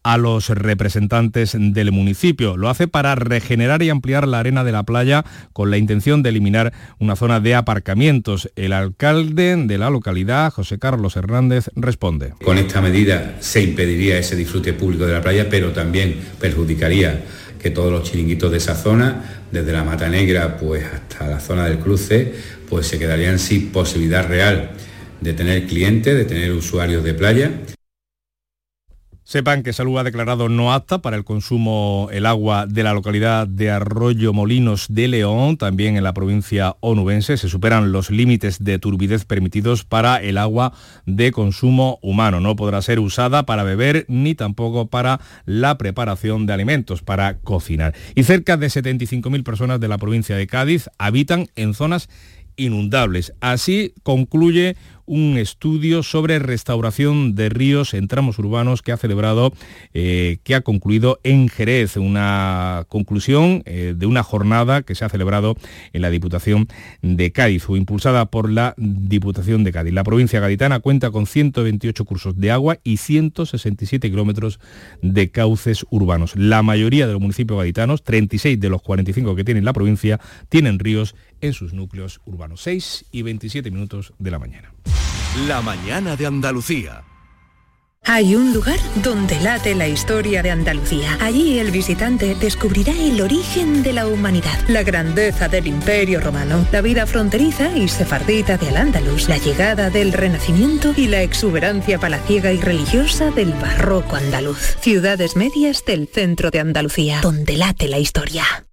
[0.04, 2.58] a los representantes del municipio.
[2.58, 6.30] Lo hace para regenerar y ampliar la arena de la playa con la intención de
[6.30, 8.50] eliminar una zona de aparcamientos.
[8.56, 12.34] El alcalde de la localidad, José Carlos Hernández, responde.
[12.44, 17.24] Con esta medida se impediría ese disfrute público de la playa, pero también perjudicaría
[17.60, 21.66] que todos los chiringuitos de esa zona, desde la Mata Negra pues hasta la zona
[21.66, 22.34] del cruce,
[22.70, 24.72] pues se quedarían sin posibilidad real
[25.22, 27.52] de tener clientes, de tener usuarios de playa.
[29.30, 33.48] Sepan que Salud ha declarado no apta para el consumo el agua de la localidad
[33.48, 37.38] de Arroyo Molinos de León, también en la provincia onubense.
[37.38, 40.74] Se superan los límites de turbidez permitidos para el agua
[41.06, 42.40] de consumo humano.
[42.40, 47.94] No podrá ser usada para beber ni tampoco para la preparación de alimentos, para cocinar.
[48.16, 52.10] Y cerca de 75.000 personas de la provincia de Cádiz habitan en zonas
[52.60, 53.34] inundables.
[53.42, 54.76] Así concluye
[55.10, 59.52] un estudio sobre restauración de ríos en tramos urbanos que ha celebrado,
[59.96, 65.10] eh, que ha concluido en Jerez, una conclusión eh, de una jornada que se ha
[65.10, 65.56] celebrado
[65.94, 66.68] en la Diputación
[67.02, 69.94] de Cádiz o impulsada por la Diputación de Cádiz.
[69.94, 74.60] La provincia gaditana cuenta con 128 cursos de agua y 167 kilómetros
[75.02, 76.36] de cauces urbanos.
[76.36, 80.20] La mayoría de los municipios gaditanos, 36 de los 45 que tienen la provincia,
[80.50, 82.62] tienen ríos en sus núcleos urbanos.
[82.62, 84.72] 6 y 27 minutos de la mañana.
[85.48, 87.04] La mañana de Andalucía.
[88.06, 91.18] Hay un lugar donde late la historia de Andalucía.
[91.22, 96.82] Allí el visitante descubrirá el origen de la humanidad, la grandeza del imperio romano, la
[96.82, 102.60] vida fronteriza y sefardita de Al-Ándalus, la llegada del Renacimiento y la exuberancia palaciega y
[102.60, 104.78] religiosa del barroco andaluz.
[104.80, 108.69] Ciudades medias del centro de Andalucía, donde late la historia.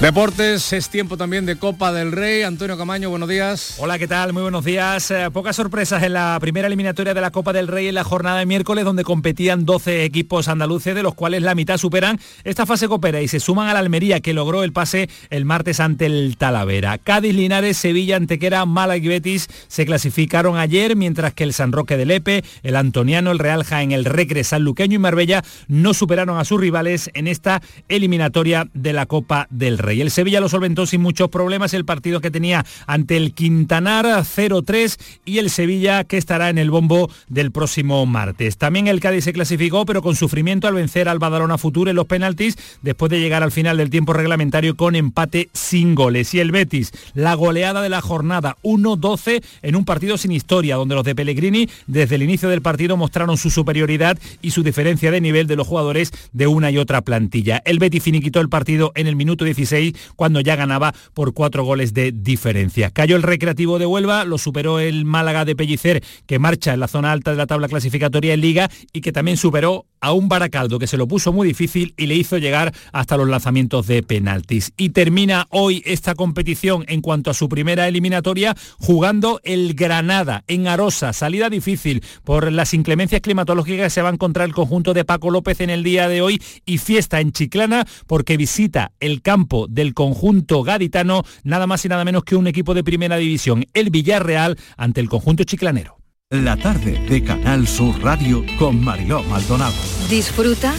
[0.00, 2.40] Deportes, es tiempo también de Copa del Rey.
[2.40, 3.74] Antonio Camaño, buenos días.
[3.76, 4.32] Hola, ¿qué tal?
[4.32, 5.10] Muy buenos días.
[5.10, 8.38] Eh, pocas sorpresas en la primera eliminatoria de la Copa del Rey en la jornada
[8.38, 12.88] de miércoles, donde competían 12 equipos andaluces, de los cuales la mitad superan esta fase
[12.88, 16.38] copera y se suman a la Almería, que logró el pase el martes ante el
[16.38, 16.96] Talavera.
[16.96, 21.98] Cádiz, Linares, Sevilla, Antequera, Málaga y Betis se clasificaron ayer, mientras que el San Roque
[21.98, 26.38] de Lepe, el Antoniano, el Real Jaén, el Recre, San Luqueño y Marbella no superaron
[26.38, 27.60] a sus rivales en esta
[27.90, 29.89] eliminatoria de la Copa del Rey.
[29.94, 34.06] Y el Sevilla lo solventó sin muchos problemas el partido que tenía ante el Quintanar
[34.06, 38.56] 0-3 y el Sevilla que estará en el bombo del próximo martes.
[38.56, 42.06] También el Cádiz se clasificó pero con sufrimiento al vencer al Badalona Futur en los
[42.06, 46.34] penaltis después de llegar al final del tiempo reglamentario con empate sin goles.
[46.34, 50.94] Y el Betis, la goleada de la jornada 1-12 en un partido sin historia donde
[50.94, 55.20] los de Pellegrini desde el inicio del partido mostraron su superioridad y su diferencia de
[55.20, 57.62] nivel de los jugadores de una y otra plantilla.
[57.64, 61.64] El Betis finiquitó el partido en el minuto 16 16 cuando ya ganaba por cuatro
[61.64, 62.90] goles de diferencia.
[62.90, 66.88] Cayó el Recreativo de Huelva, lo superó el Málaga de Pellicer que marcha en la
[66.88, 70.78] zona alta de la tabla clasificatoria en Liga y que también superó a un Baracaldo
[70.78, 74.72] que se lo puso muy difícil y le hizo llegar hasta los lanzamientos de penaltis.
[74.76, 80.68] Y termina hoy esta competición en cuanto a su primera eliminatoria jugando el Granada en
[80.68, 81.12] Arosa.
[81.12, 85.60] Salida difícil por las inclemencias climatológicas se va a encontrar el conjunto de Paco López
[85.60, 90.62] en el día de hoy y fiesta en Chiclana porque visita el campo del conjunto
[90.62, 95.00] gaditano nada más y nada menos que un equipo de primera división, el Villarreal, ante
[95.00, 95.96] el conjunto chiclanero.
[96.30, 99.74] La tarde de Canal Sur Radio con Mariló Maldonado.
[100.08, 100.72] Disfruta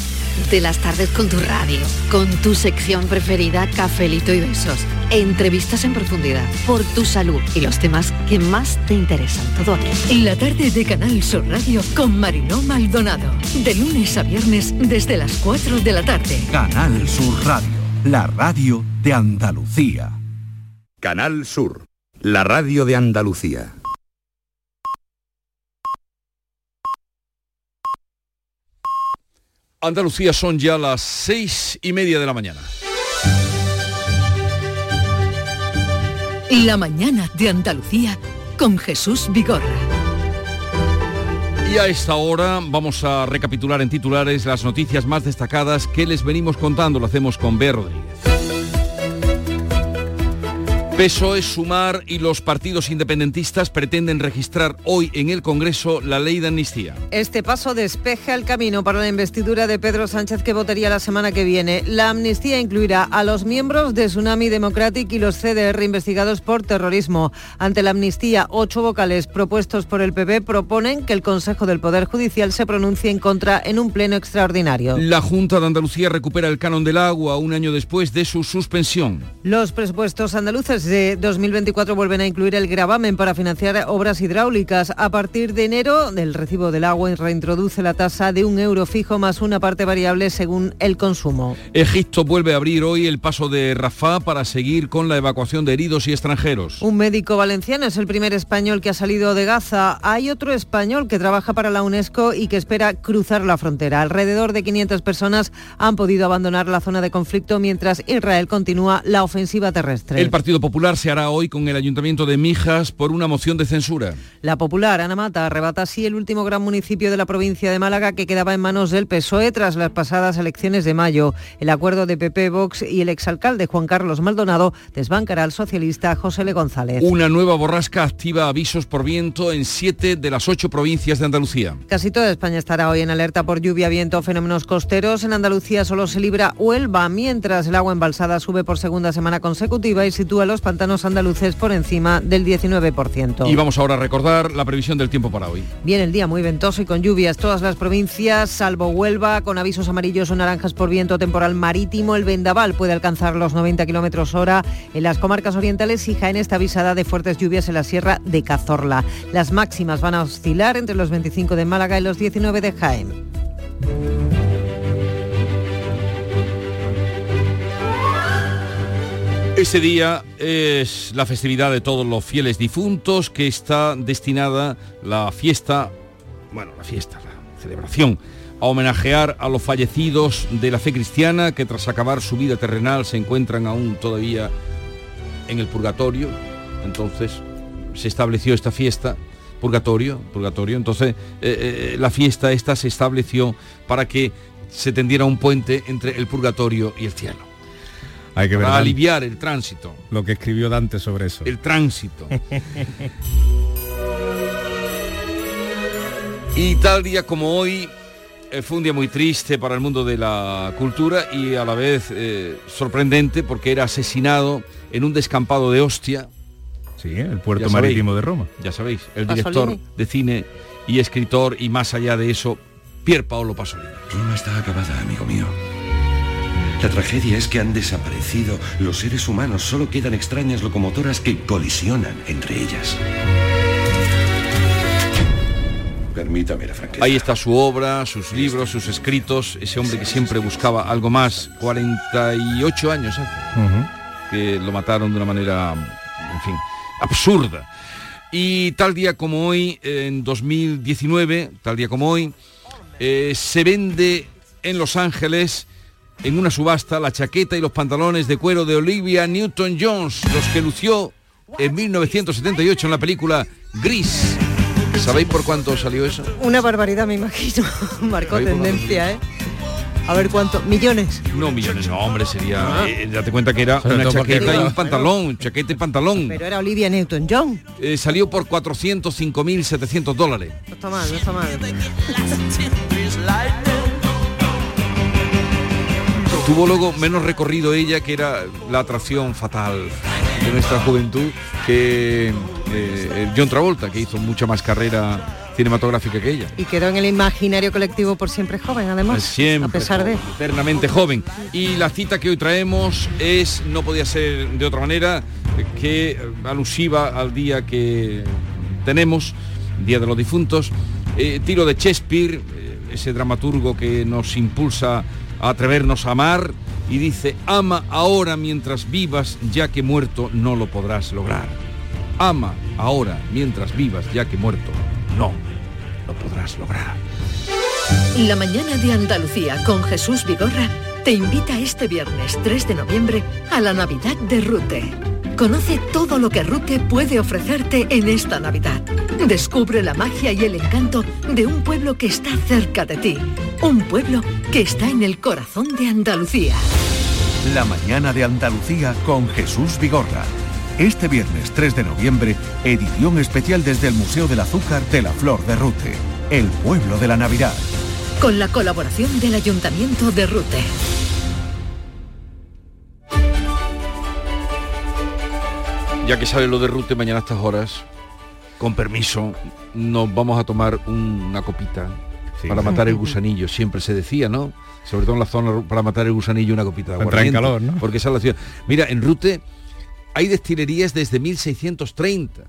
[0.50, 4.80] de las tardes con tu radio, con tu sección preferida, Cafelito y Besos.
[5.10, 9.46] Entrevistas en profundidad, por tu salud y los temas que más te interesan.
[9.58, 9.88] Todo aquí.
[10.10, 13.32] En la tarde de Canal Sur Radio con Mariló Maldonado.
[13.64, 16.42] De lunes a viernes desde las 4 de la tarde.
[16.52, 17.70] Canal Sur Radio,
[18.04, 20.12] la radio de Andalucía.
[21.00, 21.86] Canal Sur,
[22.20, 23.76] la radio de Andalucía.
[29.82, 32.62] Andalucía son ya las seis y media de la mañana.
[36.50, 38.18] La mañana de Andalucía
[38.58, 39.91] con Jesús Vigorra.
[41.72, 46.22] Y a esta hora vamos a recapitular en titulares las noticias más destacadas que les
[46.22, 47.00] venimos contando.
[47.00, 47.74] Lo hacemos con B.
[50.98, 56.50] PSOE, Sumar y los partidos independentistas pretenden registrar hoy en el Congreso la ley de
[56.50, 56.96] amnistía.
[57.10, 61.32] Este paso despeja el camino para la investidura de Pedro Sánchez que votaría la semana
[61.32, 61.84] que viene.
[61.88, 67.32] La amnistía incluirá a los miembros de Tsunami Democratic y los CDR investigados por terrorismo.
[67.58, 72.06] Ante la amnistía, ocho vocales propuestos por el PP proponen que el Consejo del Poder
[72.06, 74.98] Judicial se pronuncie en contra en un pleno extraordinario.
[74.98, 79.24] La Junta de Andalucía recupera el canon del agua un año después de su suspensión.
[79.42, 84.92] Los presupuestos andaluces de 2024 vuelven a incluir el gravamen para financiar obras hidráulicas.
[84.98, 89.20] A partir de enero, el recibo del agua reintroduce la tasa de un euro fijo
[89.20, 91.56] más una parte variable según el consumo.
[91.74, 95.74] Egipto vuelve a abrir hoy el paso de Rafah para seguir con la evacuación de
[95.74, 96.82] heridos y extranjeros.
[96.82, 100.00] Un médico valenciano es el primer español que ha salido de Gaza.
[100.02, 104.02] Hay otro español que trabaja para la UNESCO y que espera cruzar la frontera.
[104.02, 109.24] Alrededor de 500 personas han podido abandonar la zona de conflicto mientras Israel continúa la
[109.24, 110.20] ofensiva terrestre.
[110.20, 113.66] El Partido Popular se hará hoy con el Ayuntamiento de Mijas por una moción de
[113.66, 114.16] censura.
[114.42, 118.14] La Popular, Ana Mata, arrebata así el último gran municipio de la provincia de Málaga
[118.14, 121.36] que quedaba en manos del PSOE tras las pasadas elecciones de mayo.
[121.60, 126.44] El acuerdo de PP, Vox y el exalcalde Juan Carlos Maldonado desbancará al socialista José
[126.46, 127.04] Le González.
[127.04, 131.78] Una nueva borrasca activa avisos por viento en siete de las ocho provincias de Andalucía.
[131.88, 135.24] Casi toda España estará hoy en alerta por lluvia, viento o fenómenos costeros.
[135.24, 140.06] En Andalucía solo se libra Huelva, mientras el agua embalsada sube por segunda semana consecutiva
[140.06, 143.50] y sitúa los pantanos andaluces por encima del 19%.
[143.50, 145.64] Y vamos ahora a recordar la previsión del tiempo para hoy.
[145.84, 149.90] Viene el día muy ventoso y con lluvias todas las provincias, salvo Huelva, con avisos
[149.90, 152.16] amarillos o naranjas por viento temporal marítimo.
[152.16, 154.64] El vendaval puede alcanzar los 90 kilómetros hora.
[154.94, 158.44] En las comarcas orientales y Jaén está avisada de fuertes lluvias en la sierra de
[158.44, 159.04] Cazorla.
[159.34, 164.21] Las máximas van a oscilar entre los 25 de Málaga y los 19 de Jaén.
[169.62, 175.92] Ese día es la festividad de todos los fieles difuntos que está destinada la fiesta,
[176.52, 178.18] bueno, la fiesta, la celebración,
[178.60, 183.06] a homenajear a los fallecidos de la fe cristiana que tras acabar su vida terrenal
[183.06, 184.50] se encuentran aún todavía
[185.48, 186.28] en el purgatorio.
[186.84, 187.32] Entonces
[187.94, 189.16] se estableció esta fiesta,
[189.62, 190.76] purgatorio, purgatorio.
[190.76, 191.14] Entonces eh,
[191.94, 193.56] eh, la fiesta esta se estableció
[193.88, 194.32] para que
[194.72, 197.51] se tendiera un puente entre el purgatorio y el cielo.
[198.36, 199.96] Hay que ver para aliviar el tránsito.
[200.10, 201.44] Lo que escribió Dante sobre eso.
[201.46, 202.28] El tránsito.
[206.56, 207.90] y tal día como hoy
[208.52, 211.74] eh, fue un día muy triste para el mundo de la cultura y a la
[211.74, 216.30] vez eh, sorprendente porque era asesinado en un descampado de Ostia.
[216.98, 218.46] Sí, el puerto marítimo de Roma.
[218.64, 220.46] Ya sabéis, el director de cine
[220.86, 222.58] y escritor y más allá de eso,
[223.06, 223.90] Pier Paolo Pasolini.
[224.12, 225.48] Roma está acabada, amigo mío.
[226.82, 232.16] La tragedia es que han desaparecido los seres humanos, solo quedan extrañas locomotoras que colisionan
[232.26, 232.98] entre ellas.
[236.16, 237.06] Permítame la franqueza.
[237.06, 241.52] Ahí está su obra, sus libros, sus escritos, ese hombre que siempre buscaba algo más,
[241.60, 243.32] 48 años hace,
[244.32, 246.56] que lo mataron de una manera, en fin,
[247.00, 247.70] absurda.
[248.32, 252.34] Y tal día como hoy, en 2019, tal día como hoy,
[253.00, 254.26] eh, se vende
[254.64, 255.68] en Los Ángeles
[256.24, 260.62] en una subasta la chaqueta y los pantalones de cuero de Olivia Newton-Jones, los que
[260.62, 261.14] lució
[261.58, 263.48] en 1978 en la película
[263.82, 264.38] Gris.
[265.00, 266.24] ¿Sabéis por cuánto salió eso?
[266.42, 267.66] Una barbaridad, me imagino.
[268.02, 269.20] Marcó tendencia, ¿eh?
[270.08, 271.22] A ver cuánto, millones.
[271.36, 272.82] No, millones, no, hombre, sería.
[272.82, 272.90] Ah.
[272.90, 276.28] Eh, date cuenta que era una chaqueta y un pantalón, chaqueta y pantalón.
[276.28, 277.62] Pero era Olivia Newton-John.
[277.80, 280.52] Eh, salió por 405.700 dólares.
[280.68, 281.48] No está mal, no está mal.
[286.46, 289.90] Tuvo luego menos recorrido ella, que era la atracción fatal
[290.44, 291.30] de nuestra juventud,
[291.68, 292.34] que
[292.74, 296.48] eh, John Travolta, que hizo mucha más carrera cinematográfica que ella.
[296.58, 299.22] Y quedó en el imaginario colectivo por siempre joven, además.
[299.24, 299.70] Siempre.
[299.70, 300.14] A pesar de.
[300.14, 301.24] Eternamente joven.
[301.54, 305.24] Y la cita que hoy traemos es, no podía ser de otra manera,
[305.80, 308.24] que alusiva al día que
[308.84, 309.36] tenemos,
[309.86, 310.72] Día de los Difuntos,
[311.18, 315.04] eh, tiro de Shakespeare, eh, ese dramaturgo que nos impulsa
[315.50, 316.54] atrevernos a amar
[316.90, 321.48] y dice, ama ahora mientras vivas, ya que muerto no lo podrás lograr.
[322.20, 324.72] Ama ahora mientras vivas, ya que muerto
[325.18, 325.32] no
[326.08, 326.96] lo podrás lograr.
[328.18, 330.70] La mañana de Andalucía con Jesús Vigorra
[331.04, 335.11] te invita este viernes 3 de noviembre a la Navidad de Rute.
[335.42, 338.80] Conoce todo lo que Rute puede ofrecerte en esta Navidad.
[339.28, 343.18] Descubre la magia y el encanto de un pueblo que está cerca de ti.
[343.64, 344.22] Un pueblo
[344.52, 346.54] que está en el corazón de Andalucía.
[347.56, 350.26] La mañana de Andalucía con Jesús Vigorra
[350.78, 355.44] este viernes 3 de noviembre, edición especial desde el Museo del Azúcar de la Flor
[355.48, 355.94] de Rute,
[356.30, 357.56] el pueblo de la Navidad.
[358.22, 360.62] Con la colaboración del Ayuntamiento de Rute.
[366.08, 367.84] Ya que sale lo de Rute mañana a estas horas,
[368.58, 369.34] con permiso,
[369.74, 371.90] nos vamos a tomar una copita
[372.48, 373.48] para matar el gusanillo.
[373.48, 374.52] Siempre se decía, ¿no?
[374.84, 377.32] Sobre todo en la zona para matar el gusanillo una copita de aguardiente.
[377.32, 377.76] calor, ¿no?
[377.80, 378.36] Porque esa es la ciudad.
[378.68, 379.42] Mira, en Rute
[380.14, 382.44] hay destilerías desde 1630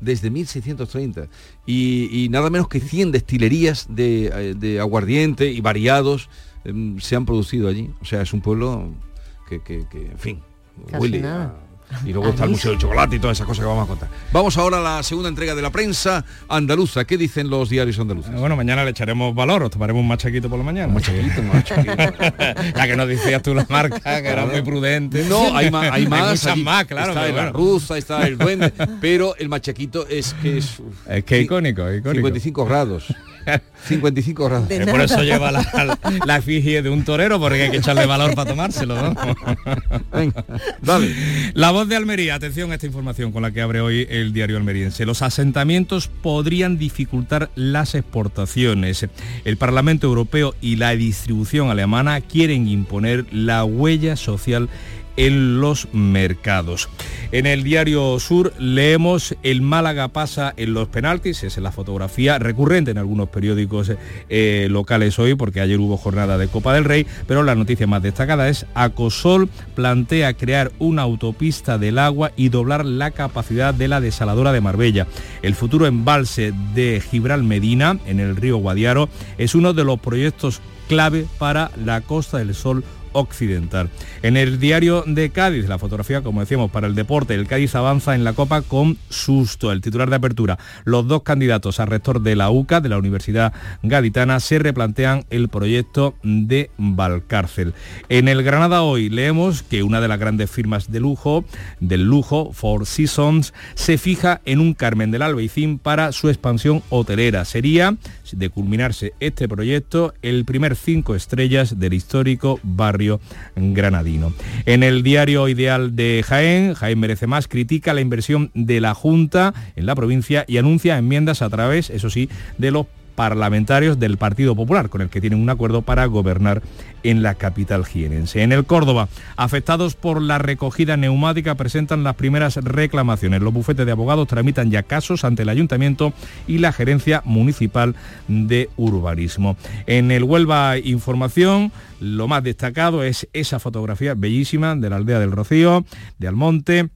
[0.00, 1.28] desde 1630
[1.64, 6.28] y, nada menos que 100 destilerías de, eh, aguardiente y variados
[6.64, 7.90] em, se han producido allí.
[8.00, 8.92] O sea, es un pueblo
[9.48, 10.40] que, en fin,
[10.98, 11.22] huele
[12.04, 14.08] y luego está el Museo del Chocolate y todas esas cosas que vamos a contar.
[14.32, 17.04] Vamos ahora a la segunda entrega de la prensa andaluza.
[17.04, 18.34] ¿Qué dicen los diarios andaluces?
[18.34, 20.88] Bueno, mañana le echaremos valor, os tomaremos un machaquito por la mañana.
[20.88, 21.92] Un machaquito, un machaquito.
[22.76, 25.24] ya que nos decías tú la marca, que era muy prudente.
[25.28, 26.46] No, hay más, hay más.
[26.46, 27.12] Hay más, claro.
[27.12, 30.82] Está la rusa, está el duende, pero el machaquito es que es...
[31.08, 32.26] Es que icónico, icónico.
[32.26, 33.14] 55 grados.
[33.88, 34.68] 55 grados.
[34.68, 38.50] Por eso lleva la, la, efigie de un torero, porque hay que echarle valor para
[38.50, 39.14] tomárselo, ¿no?
[40.12, 40.44] Venga,
[40.80, 41.14] dale.
[41.54, 44.56] La voz de Almería, atención a esta información con la que abre hoy el diario
[44.56, 45.06] almeriense.
[45.06, 49.06] Los asentamientos podrían dificultar las exportaciones.
[49.44, 54.68] El Parlamento Europeo y la distribución alemana quieren imponer la huella social
[55.16, 56.88] en los mercados.
[57.32, 62.90] En el diario Sur leemos el Málaga pasa en los penaltis, es la fotografía recurrente
[62.90, 63.92] en algunos periódicos
[64.28, 68.02] eh, locales hoy, porque ayer hubo jornada de Copa del Rey, pero la noticia más
[68.02, 74.00] destacada es Acosol plantea crear una autopista del agua y doblar la capacidad de la
[74.00, 75.06] desaladora de Marbella.
[75.42, 79.08] El futuro embalse de Gibral Medina, en el río Guadiaro,
[79.38, 83.90] es uno de los proyectos clave para la Costa del Sol occidental.
[84.22, 88.14] En el diario de Cádiz, la fotografía, como decíamos, para el deporte, el Cádiz avanza
[88.14, 89.72] en la Copa con susto.
[89.72, 93.52] El titular de apertura, los dos candidatos a rector de la UCA, de la Universidad
[93.82, 97.74] Gaditana, se replantean el proyecto de Valcárcel.
[98.08, 101.44] En el Granada hoy leemos que una de las grandes firmas de lujo,
[101.80, 107.44] del lujo, Four Seasons, se fija en un Carmen del Albeicín para su expansión hotelera.
[107.44, 107.96] Sería,
[108.32, 113.01] de culminarse este proyecto, el primer cinco estrellas del histórico barrio
[113.56, 114.32] granadino.
[114.66, 119.54] En el diario Ideal de Jaén, Jaén merece más, critica la inversión de la Junta
[119.76, 122.28] en la provincia y anuncia enmiendas a través, eso sí,
[122.58, 126.62] de los parlamentarios del Partido Popular, con el que tienen un acuerdo para gobernar
[127.02, 128.42] en la capital jienense.
[128.42, 133.42] En el Córdoba, afectados por la recogida neumática, presentan las primeras reclamaciones.
[133.42, 136.12] Los bufetes de abogados tramitan ya casos ante el Ayuntamiento
[136.46, 137.94] y la Gerencia Municipal
[138.28, 139.56] de Urbanismo.
[139.86, 145.32] En el Huelva Información, lo más destacado es esa fotografía bellísima de la aldea del
[145.32, 145.84] Rocío,
[146.18, 146.90] de Almonte,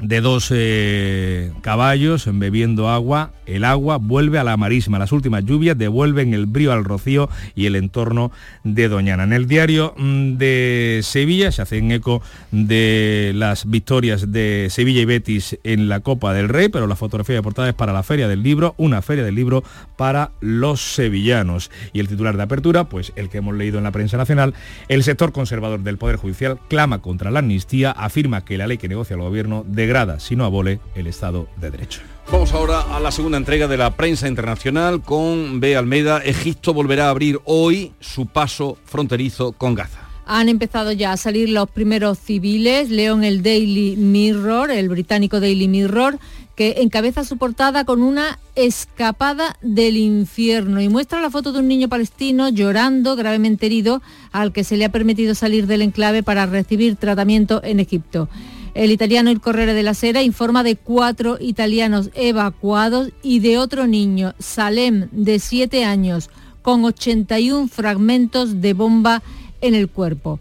[0.00, 4.98] de dos eh, caballos bebiendo agua, el agua vuelve a la marisma.
[4.98, 8.30] Las últimas lluvias devuelven el brío al rocío y el entorno
[8.64, 9.24] de Doñana.
[9.24, 15.04] En el diario mm, de Sevilla se hacen eco de las victorias de Sevilla y
[15.04, 18.42] Betis en la Copa del Rey, pero la fotografía de es para la Feria del
[18.42, 19.64] Libro, una Feria del Libro
[19.96, 21.70] para los sevillanos.
[21.92, 24.54] Y el titular de apertura, pues el que hemos leído en la prensa nacional,
[24.88, 28.88] el sector conservador del Poder Judicial clama contra la amnistía, afirma que la ley que
[28.88, 32.00] negocia el gobierno degrada, si no abole, el Estado de Derecho.
[32.30, 35.74] Vamos ahora a la segunda entrega de la prensa internacional con B.
[35.76, 36.18] Almeida.
[36.18, 39.98] Egipto volverá a abrir hoy su paso fronterizo con Gaza.
[40.26, 42.88] Han empezado ya a salir los primeros civiles.
[42.88, 46.20] Leo en el Daily Mirror, el británico Daily Mirror,
[46.54, 51.66] que encabeza su portada con una escapada del infierno y muestra la foto de un
[51.66, 56.46] niño palestino llorando, gravemente herido, al que se le ha permitido salir del enclave para
[56.46, 58.28] recibir tratamiento en Egipto.
[58.74, 63.86] El italiano El Corriere de la Sera informa de cuatro italianos evacuados y de otro
[63.86, 66.30] niño, Salem, de siete años,
[66.62, 69.22] con 81 fragmentos de bomba
[69.60, 70.38] en el cuerpo.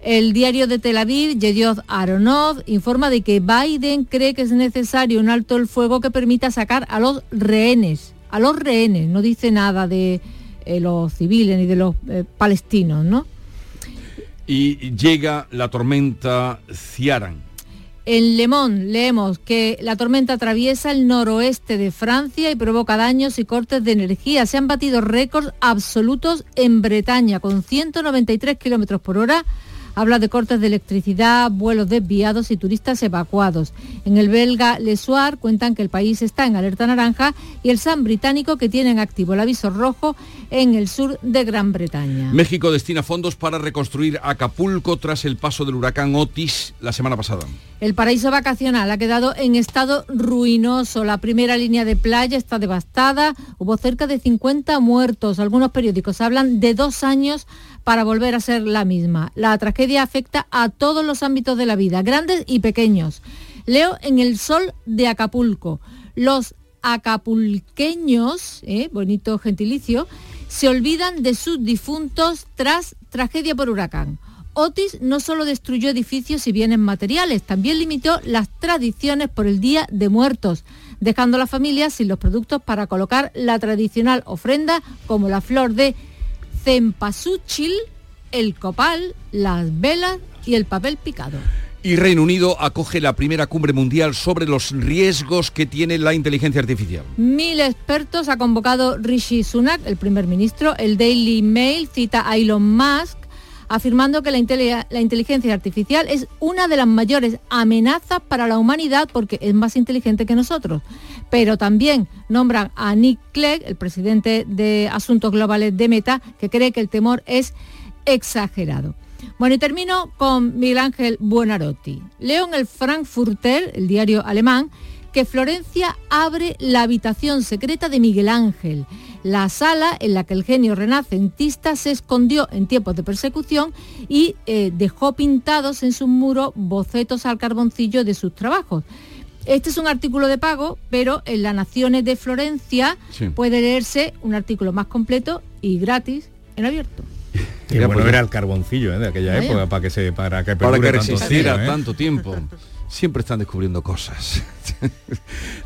[0.00, 5.20] El diario de Tel Aviv, Yedioth Aronov, informa de que Biden cree que es necesario
[5.20, 9.50] un alto el fuego que permita sacar a los rehenes, a los rehenes, no dice
[9.50, 10.20] nada de
[10.66, 13.26] eh, los civiles ni de los eh, palestinos, ¿no?
[14.46, 17.51] Y llega la tormenta Ciaran
[18.04, 23.38] en Le Monde leemos que la tormenta atraviesa el noroeste de Francia y provoca daños
[23.38, 24.46] y cortes de energía.
[24.46, 29.44] Se han batido récords absolutos en Bretaña con 193 kilómetros por hora
[29.94, 33.74] Habla de cortes de electricidad, vuelos desviados y turistas evacuados.
[34.04, 37.78] En el belga Le Soir cuentan que el país está en alerta naranja y el
[37.78, 40.16] San británico que tienen activo el aviso rojo
[40.50, 42.32] en el sur de Gran Bretaña.
[42.32, 47.46] México destina fondos para reconstruir Acapulco tras el paso del huracán Otis la semana pasada.
[47.80, 51.04] El paraíso vacacional ha quedado en estado ruinoso.
[51.04, 53.34] La primera línea de playa está devastada.
[53.58, 55.38] Hubo cerca de 50 muertos.
[55.38, 57.46] Algunos periódicos hablan de dos años
[57.84, 59.32] para volver a ser la misma.
[59.34, 63.22] La tragedia afecta a todos los ámbitos de la vida, grandes y pequeños.
[63.66, 65.80] Leo en el sol de Acapulco.
[66.14, 70.08] Los acapulqueños, eh, bonito gentilicio,
[70.48, 74.18] se olvidan de sus difuntos tras tragedia por huracán.
[74.54, 79.86] Otis no solo destruyó edificios y bienes materiales, también limitó las tradiciones por el Día
[79.90, 80.64] de Muertos,
[81.00, 85.72] dejando a las familias sin los productos para colocar la tradicional ofrenda como la flor
[85.72, 85.94] de
[86.64, 87.72] cempasúchil,
[88.30, 91.38] el copal, las velas y el papel picado.
[91.84, 96.60] Y Reino Unido acoge la primera cumbre mundial sobre los riesgos que tiene la inteligencia
[96.60, 97.04] artificial.
[97.16, 100.76] Mil expertos ha convocado Rishi Sunak, el primer ministro.
[100.78, 103.21] El Daily Mail cita a Elon Musk
[103.72, 109.38] afirmando que la, inteligencia artificial es una de las mayores amenazas para la humanidad porque
[109.40, 110.82] es más inteligente que nosotros.
[111.30, 116.72] Pero también nombran a Nick Clegg, el presidente de Asuntos Globales de Meta, que cree
[116.72, 117.54] que el temor es
[118.04, 118.94] exagerado.
[119.38, 122.02] Bueno, y termino con Miguel Ángel Buonarotti.
[122.18, 124.70] Leo en el Frankfurter, el diario alemán,
[125.12, 128.86] que Florencia abre la habitación secreta de Miguel Ángel,
[129.22, 133.72] la sala en la que el genio renacentista se escondió en tiempos de persecución
[134.08, 138.84] y eh, dejó pintados en su muro bocetos al carboncillo de sus trabajos.
[139.44, 142.96] Este es un artículo de pago, pero en las Naciones de Florencia
[143.34, 147.02] puede leerse un artículo más completo y gratis en abierto.
[147.68, 148.98] Qué bueno era el carboncillo ¿eh?
[148.98, 152.36] de aquella época para que se para que, para que resistiera tanto tiempo
[152.88, 154.42] siempre están descubriendo cosas.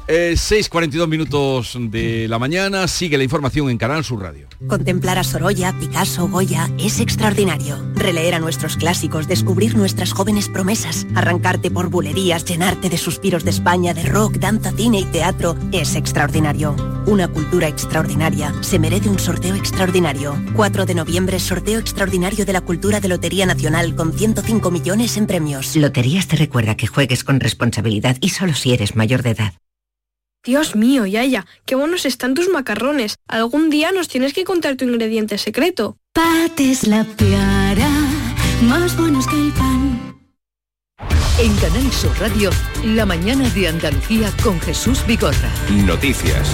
[0.08, 4.48] 6.42 eh, minutos de la mañana, sigue la información en Canal Sur Radio.
[4.68, 7.78] Contemplar a Sorolla, Picasso, Goya es extraordinario.
[7.94, 13.50] Releer a nuestros clásicos, descubrir nuestras jóvenes promesas, arrancarte por bulerías, llenarte de suspiros de
[13.50, 16.74] España, de rock, danza, cine y teatro es extraordinario.
[17.06, 20.36] Una cultura extraordinaria se merece un sorteo extraordinario.
[20.54, 25.26] 4 de noviembre, sorteo extraordinario de la cultura de Lotería Nacional con 105 millones en
[25.26, 25.76] premios.
[25.76, 29.54] Loterías te recuerda que juegues con responsabilidad y solo si eres mayor de edad.
[30.44, 33.16] Dios mío, Yaya, qué buenos están tus macarrones.
[33.26, 35.98] Algún día nos tienes que contar tu ingrediente secreto.
[36.12, 37.90] Pates la piara,
[38.62, 40.16] más buenos que el pan.
[41.38, 42.50] En Canal Sur Radio,
[42.84, 45.50] la mañana de Andalucía con Jesús Vigorra.
[45.84, 46.48] Noticias.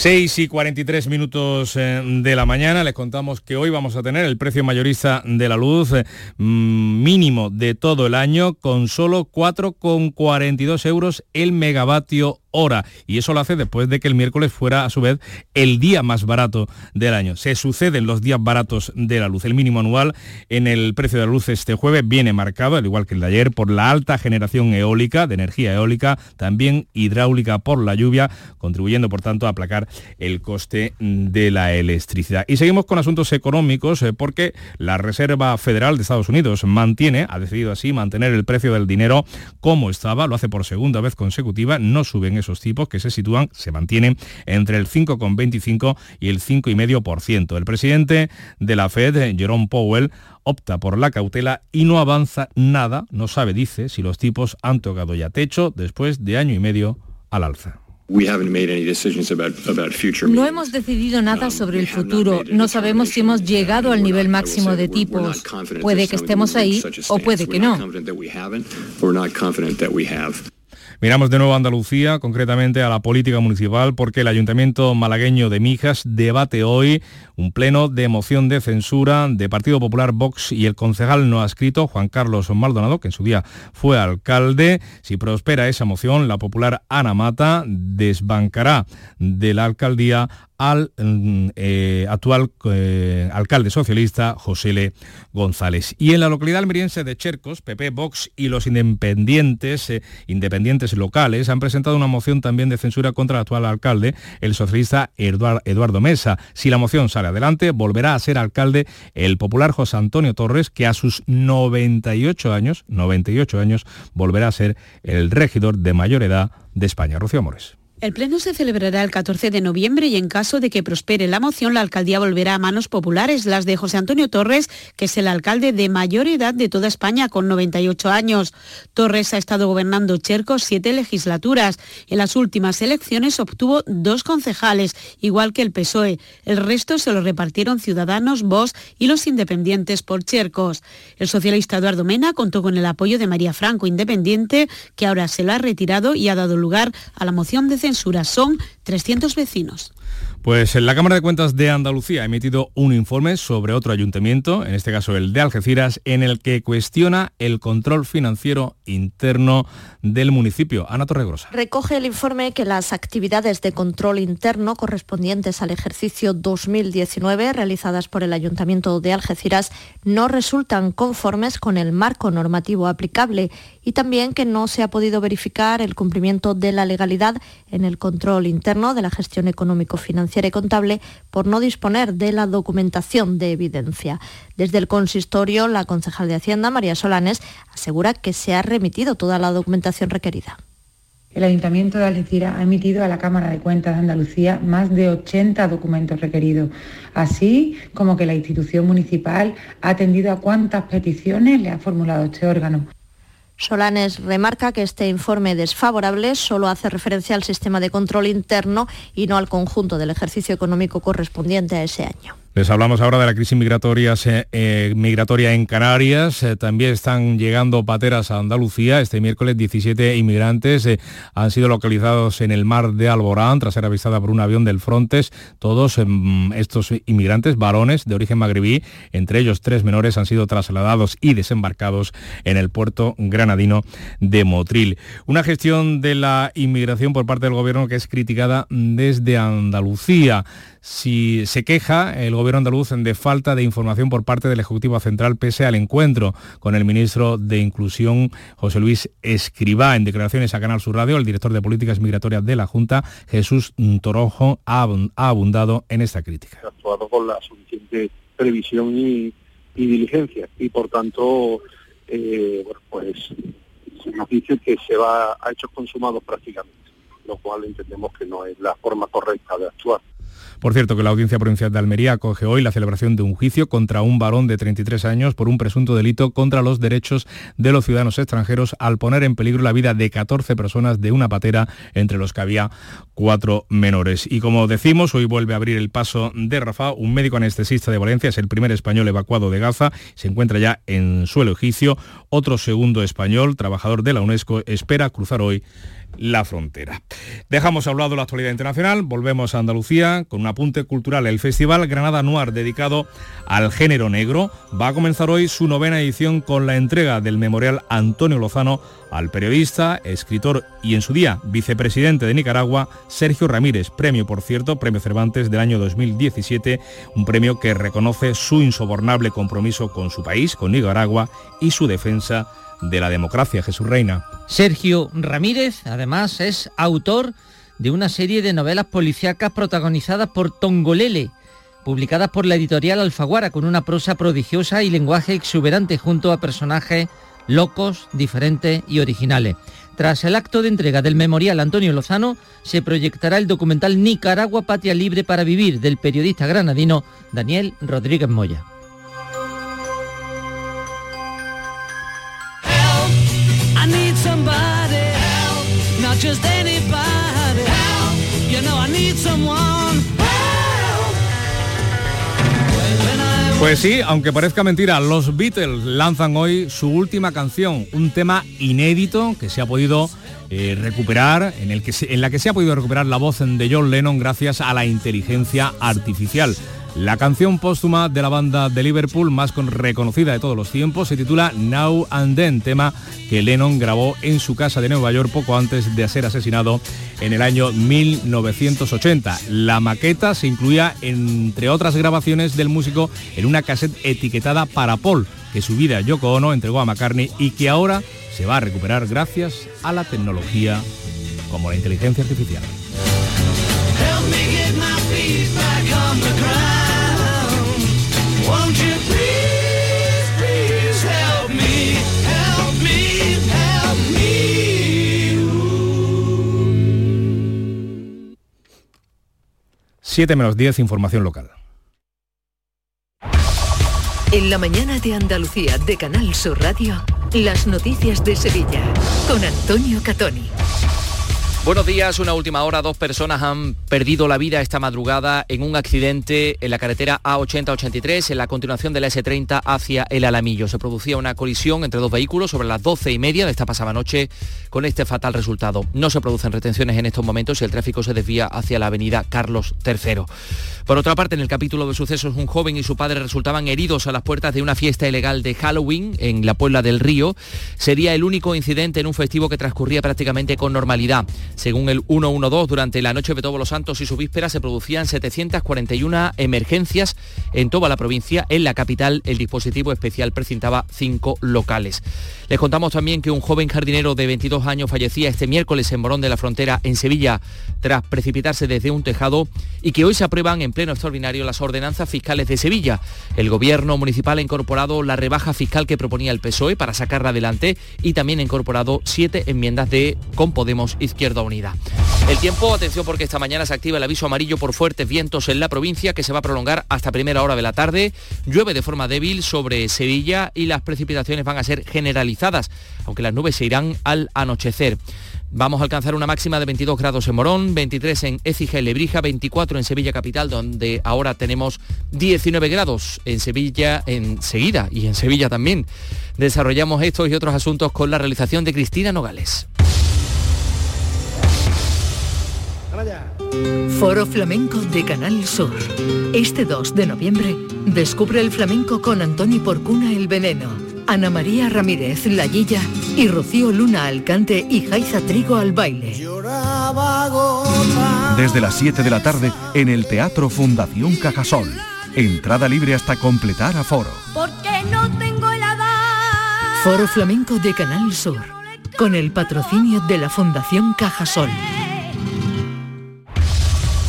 [0.00, 2.84] 6 y 43 minutos eh, de la mañana.
[2.84, 6.06] Les contamos que hoy vamos a tener el precio mayorista de la luz eh,
[6.38, 12.84] mm, mínimo de todo el año con solo 4,42 euros el megavatio hora.
[13.06, 15.18] Y eso lo hace después de que el miércoles fuera a su vez
[15.54, 17.36] el día más barato del año.
[17.36, 19.44] Se suceden los días baratos de la luz.
[19.44, 20.14] El mínimo anual
[20.48, 23.26] en el precio de la luz este jueves viene marcado, al igual que el de
[23.26, 29.08] ayer, por la alta generación eólica, de energía eólica, también hidráulica por la lluvia, contribuyendo
[29.08, 29.88] por tanto a aplacar
[30.18, 32.44] el coste de la electricidad.
[32.48, 37.38] Y seguimos con asuntos económicos eh, porque la Reserva Federal de Estados Unidos mantiene, ha
[37.38, 39.24] decidido así mantener el precio del dinero
[39.60, 43.48] como estaba, lo hace por segunda vez consecutiva, no suben esos tipos que se sitúan,
[43.52, 44.16] se mantienen
[44.46, 47.56] entre el 5,25 y el 5,5%.
[47.56, 50.10] El presidente de la Fed, Jerome Powell,
[50.42, 54.80] opta por la cautela y no avanza nada, no sabe, dice, si los tipos han
[54.80, 56.98] tocado ya techo después de año y medio
[57.30, 57.80] al alza.
[60.28, 62.42] No hemos decidido nada um, sobre el futuro.
[62.50, 65.44] No sabemos si hemos llegado al nivel máximo de tipos.
[65.80, 67.78] Puede que estemos ahí o puede que no.
[71.02, 75.58] Miramos de nuevo a Andalucía, concretamente a la política municipal, porque el Ayuntamiento malagueño de
[75.58, 77.02] Mijas debate hoy
[77.36, 81.86] un pleno de moción de censura de Partido Popular Vox y el concejal no adscrito,
[81.86, 84.82] Juan Carlos Maldonado, que en su día fue alcalde.
[85.00, 88.84] Si prospera esa moción, la popular Ana Mata desbancará
[89.18, 90.28] de la alcaldía
[90.60, 94.92] al mm, eh, actual eh, alcalde socialista José L.
[95.32, 95.94] González.
[95.98, 101.48] Y en la localidad almeriense de Chercos, PP, Vox y los independientes, eh, independientes locales
[101.48, 106.38] han presentado una moción también de censura contra el actual alcalde, el socialista Eduardo Mesa.
[106.52, 110.86] Si la moción sale adelante, volverá a ser alcalde el popular José Antonio Torres, que
[110.86, 116.84] a sus 98 años, 98 años, volverá a ser el regidor de mayor edad de
[116.84, 117.18] España.
[117.18, 117.79] Rocío Amores.
[118.00, 121.38] El pleno se celebrará el 14 de noviembre y en caso de que prospere la
[121.38, 125.28] moción, la alcaldía volverá a manos populares, las de José Antonio Torres, que es el
[125.28, 128.54] alcalde de mayor edad de toda España, con 98 años.
[128.94, 131.78] Torres ha estado gobernando Chercos siete legislaturas.
[132.06, 136.18] En las últimas elecciones obtuvo dos concejales, igual que el PSOE.
[136.46, 140.82] El resto se lo repartieron Ciudadanos, Vox y los independientes por Chercos.
[141.18, 145.42] El socialista Eduardo Mena contó con el apoyo de María Franco, independiente, que ahora se
[145.42, 149.92] lo ha retirado y ha dado lugar a la moción de son 300 vecinos.
[150.42, 154.74] Pues la Cámara de Cuentas de Andalucía ha emitido un informe sobre otro ayuntamiento, en
[154.74, 159.66] este caso el de Algeciras, en el que cuestiona el control financiero interno
[160.00, 160.86] del municipio.
[160.88, 161.50] Ana Torregrosa.
[161.52, 168.22] Recoge el informe que las actividades de control interno correspondientes al ejercicio 2019 realizadas por
[168.22, 169.70] el Ayuntamiento de Algeciras
[170.04, 173.50] no resultan conformes con el marco normativo aplicable
[173.84, 177.36] y también que no se ha podido verificar el cumplimiento de la legalidad
[177.70, 181.00] en el control interno de la gestión económico-financiera y contable
[181.30, 184.20] por no disponer de la documentación de evidencia.
[184.56, 187.40] Desde el consistorio, la concejal de Hacienda, María Solanes,
[187.72, 190.58] asegura que se ha remitido toda la documentación requerida.
[191.32, 195.10] El Ayuntamiento de Algeciras ha emitido a la Cámara de Cuentas de Andalucía más de
[195.10, 196.70] 80 documentos requeridos,
[197.14, 202.48] así como que la institución municipal ha atendido a cuántas peticiones le ha formulado este
[202.48, 202.88] órgano.
[203.60, 209.26] Solanes remarca que este informe desfavorable solo hace referencia al sistema de control interno y
[209.26, 212.36] no al conjunto del ejercicio económico correspondiente a ese año.
[212.52, 216.42] Les hablamos ahora de la crisis migratoria, eh, en Canarias.
[216.42, 219.00] Eh, también están llegando pateras a Andalucía.
[219.00, 220.98] Este miércoles 17 inmigrantes eh,
[221.32, 224.80] han sido localizados en el mar de Alborán tras ser avistada por un avión del
[224.80, 225.30] Frontex.
[225.60, 228.82] Todos em, estos inmigrantes, varones de origen magrebí,
[229.12, 233.82] entre ellos tres menores, han sido trasladados y desembarcados en el puerto granadino
[234.18, 234.98] de Motril.
[235.26, 240.44] Una gestión de la inmigración por parte del gobierno que es criticada desde Andalucía
[240.80, 245.36] si se queja el gobierno andaluz de falta de información por parte del Ejecutivo Central
[245.36, 249.94] pese al encuentro con el ministro de Inclusión José Luis Escribá.
[249.94, 253.74] En declaraciones a Canal Sur Radio, el director de Políticas Migratorias de la Junta, Jesús
[254.00, 256.60] Torojo, ha abundado en esta crítica.
[256.64, 259.34] Actuado con la suficiente previsión y,
[259.74, 261.60] diligencia y por tanto
[262.08, 263.32] eh, pues
[264.02, 266.90] se nos dice que se va a hechos consumados prácticamente,
[267.26, 270.00] lo cual entendemos que no es la forma correcta de actuar.
[270.60, 273.68] Por cierto, que la Audiencia Provincial de Almería acoge hoy la celebración de un juicio
[273.68, 277.86] contra un varón de 33 años por un presunto delito contra los derechos de los
[277.86, 282.18] ciudadanos extranjeros al poner en peligro la vida de 14 personas de una patera, entre
[282.18, 282.70] los que había
[283.14, 284.26] cuatro menores.
[284.30, 287.96] Y como decimos, hoy vuelve a abrir el paso de Rafa, un médico anestesista de
[287.96, 291.96] Valencia, es el primer español evacuado de Gaza, se encuentra ya en suelo egipcio.
[292.28, 295.62] Otro segundo español, trabajador de la UNESCO, espera cruzar hoy
[296.16, 297.02] la frontera.
[297.48, 301.26] Dejamos a un lado la actualidad internacional, volvemos a Andalucía con un apunte cultural.
[301.26, 303.06] El Festival Granada Noir dedicado
[303.46, 307.82] al género negro va a comenzar hoy su novena edición con la entrega del memorial
[307.88, 308.80] Antonio Lozano
[309.10, 314.76] al periodista, escritor y en su día vicepresidente de Nicaragua, Sergio Ramírez, premio por cierto,
[314.76, 316.80] premio Cervantes del año 2017,
[317.16, 321.28] un premio que reconoce su insobornable compromiso con su país, con Nicaragua
[321.60, 322.48] y su defensa
[322.80, 324.24] de la democracia, Jesús Reina.
[324.46, 327.32] Sergio Ramírez, además, es autor
[327.78, 331.30] de una serie de novelas policíacas protagonizadas por Tongolele,
[331.84, 337.08] publicadas por la editorial Alfaguara, con una prosa prodigiosa y lenguaje exuberante junto a personajes
[337.46, 339.56] locos, diferentes y originales.
[339.96, 344.94] Tras el acto de entrega del memorial Antonio Lozano, se proyectará el documental Nicaragua Patria
[344.94, 348.64] Libre para Vivir del periodista granadino Daniel Rodríguez Moya.
[363.58, 369.34] Pues sí, aunque parezca mentira, los Beatles lanzan hoy su última canción, un tema inédito
[369.40, 370.10] que se ha podido
[370.50, 373.68] eh, recuperar, en, el que en la que se ha podido recuperar la voz de
[373.70, 376.54] John Lennon gracias a la inteligencia artificial.
[376.96, 381.16] La canción póstuma de la banda de Liverpool más reconocida de todos los tiempos se
[381.16, 382.92] titula Now and Then, tema
[383.28, 386.80] que Lennon grabó en su casa de Nueva York poco antes de ser asesinado
[387.20, 389.40] en el año 1980.
[389.48, 395.26] La maqueta se incluía, entre otras grabaciones del músico, en una cassette etiquetada para Paul,
[395.52, 398.02] que su vida Yoko Ono entregó a McCartney y que ahora
[398.36, 400.80] se va a recuperar gracias a la tecnología
[401.50, 402.62] como la inteligencia artificial.
[420.20, 421.50] Siete menos 10, información local.
[424.32, 428.82] En la mañana de Andalucía de Canal Sur Radio, las noticias de Sevilla
[429.26, 430.50] con Antonio Catoni.
[431.62, 432.80] Buenos días, una última hora.
[432.80, 438.30] Dos personas han perdido la vida esta madrugada en un accidente en la carretera A80-83,
[438.30, 440.68] en la continuación de la S30 hacia el Alamillo.
[440.68, 443.92] Se producía una colisión entre dos vehículos sobre las 12 y media de esta pasada
[443.92, 444.30] noche
[444.70, 445.84] con este fatal resultado.
[445.92, 449.26] No se producen retenciones en estos momentos y el tráfico se desvía hacia la avenida
[449.28, 450.22] Carlos III.
[450.86, 454.06] Por otra parte, en el capítulo de sucesos, un joven y su padre resultaban heridos
[454.06, 457.36] a las puertas de una fiesta ilegal de Halloween en la Puebla del Río.
[457.78, 461.26] Sería el único incidente en un festivo que transcurría prácticamente con normalidad.
[461.60, 465.06] Según el 112, durante la noche de todos los santos y su víspera se producían
[465.06, 467.16] 741 emergencias
[467.52, 468.46] en toda la provincia.
[468.48, 472.02] En la capital, el dispositivo especial precintaba cinco locales.
[472.48, 476.22] Les contamos también que un joven jardinero de 22 años fallecía este miércoles en Morón
[476.22, 477.42] de la Frontera, en Sevilla,
[477.80, 479.46] tras precipitarse desde un tejado
[479.82, 483.02] y que hoy se aprueban en pleno extraordinario las ordenanzas fiscales de Sevilla.
[483.36, 487.76] El gobierno municipal ha incorporado la rebaja fiscal que proponía el PSOE para sacarla adelante
[488.02, 491.42] y también ha incorporado siete enmiendas de con Podemos Izquierda
[492.28, 495.58] El tiempo, atención porque esta mañana se activa el aviso amarillo por fuertes vientos en
[495.58, 498.12] la provincia que se va a prolongar hasta primera hora de la tarde.
[498.46, 502.70] Llueve de forma débil sobre Sevilla y las precipitaciones van a ser generalizadas
[503.04, 504.98] aunque las nubes se irán al anochecer.
[505.52, 509.20] Vamos a alcanzar una máxima de 22 grados en Morón, 23 en Écija y Lebrija,
[509.20, 511.80] 24 en Sevilla Capital, donde ahora tenemos
[512.12, 515.86] 19 grados en Sevilla enseguida y en Sevilla también.
[516.36, 519.66] Desarrollamos estos y otros asuntos con la realización de Cristina Nogales.
[523.98, 525.72] Foro Flamenco de Canal Sur.
[526.34, 532.24] Este 2 de noviembre, descubre el flamenco con Antonio Porcuna el Veneno Ana María Ramírez
[532.26, 532.80] Lallilla
[533.16, 536.12] y Rocío Luna Alcante y Jaiza Trigo al baile.
[538.36, 541.68] Desde las 7 de la tarde en el Teatro Fundación Cajasol.
[542.14, 544.10] Entrada libre hasta completar aforo.
[544.32, 545.48] Porque no tengo
[546.84, 548.38] Foro Flamenco de Canal Sur.
[548.96, 551.50] Con el patrocinio de la Fundación Cajasol.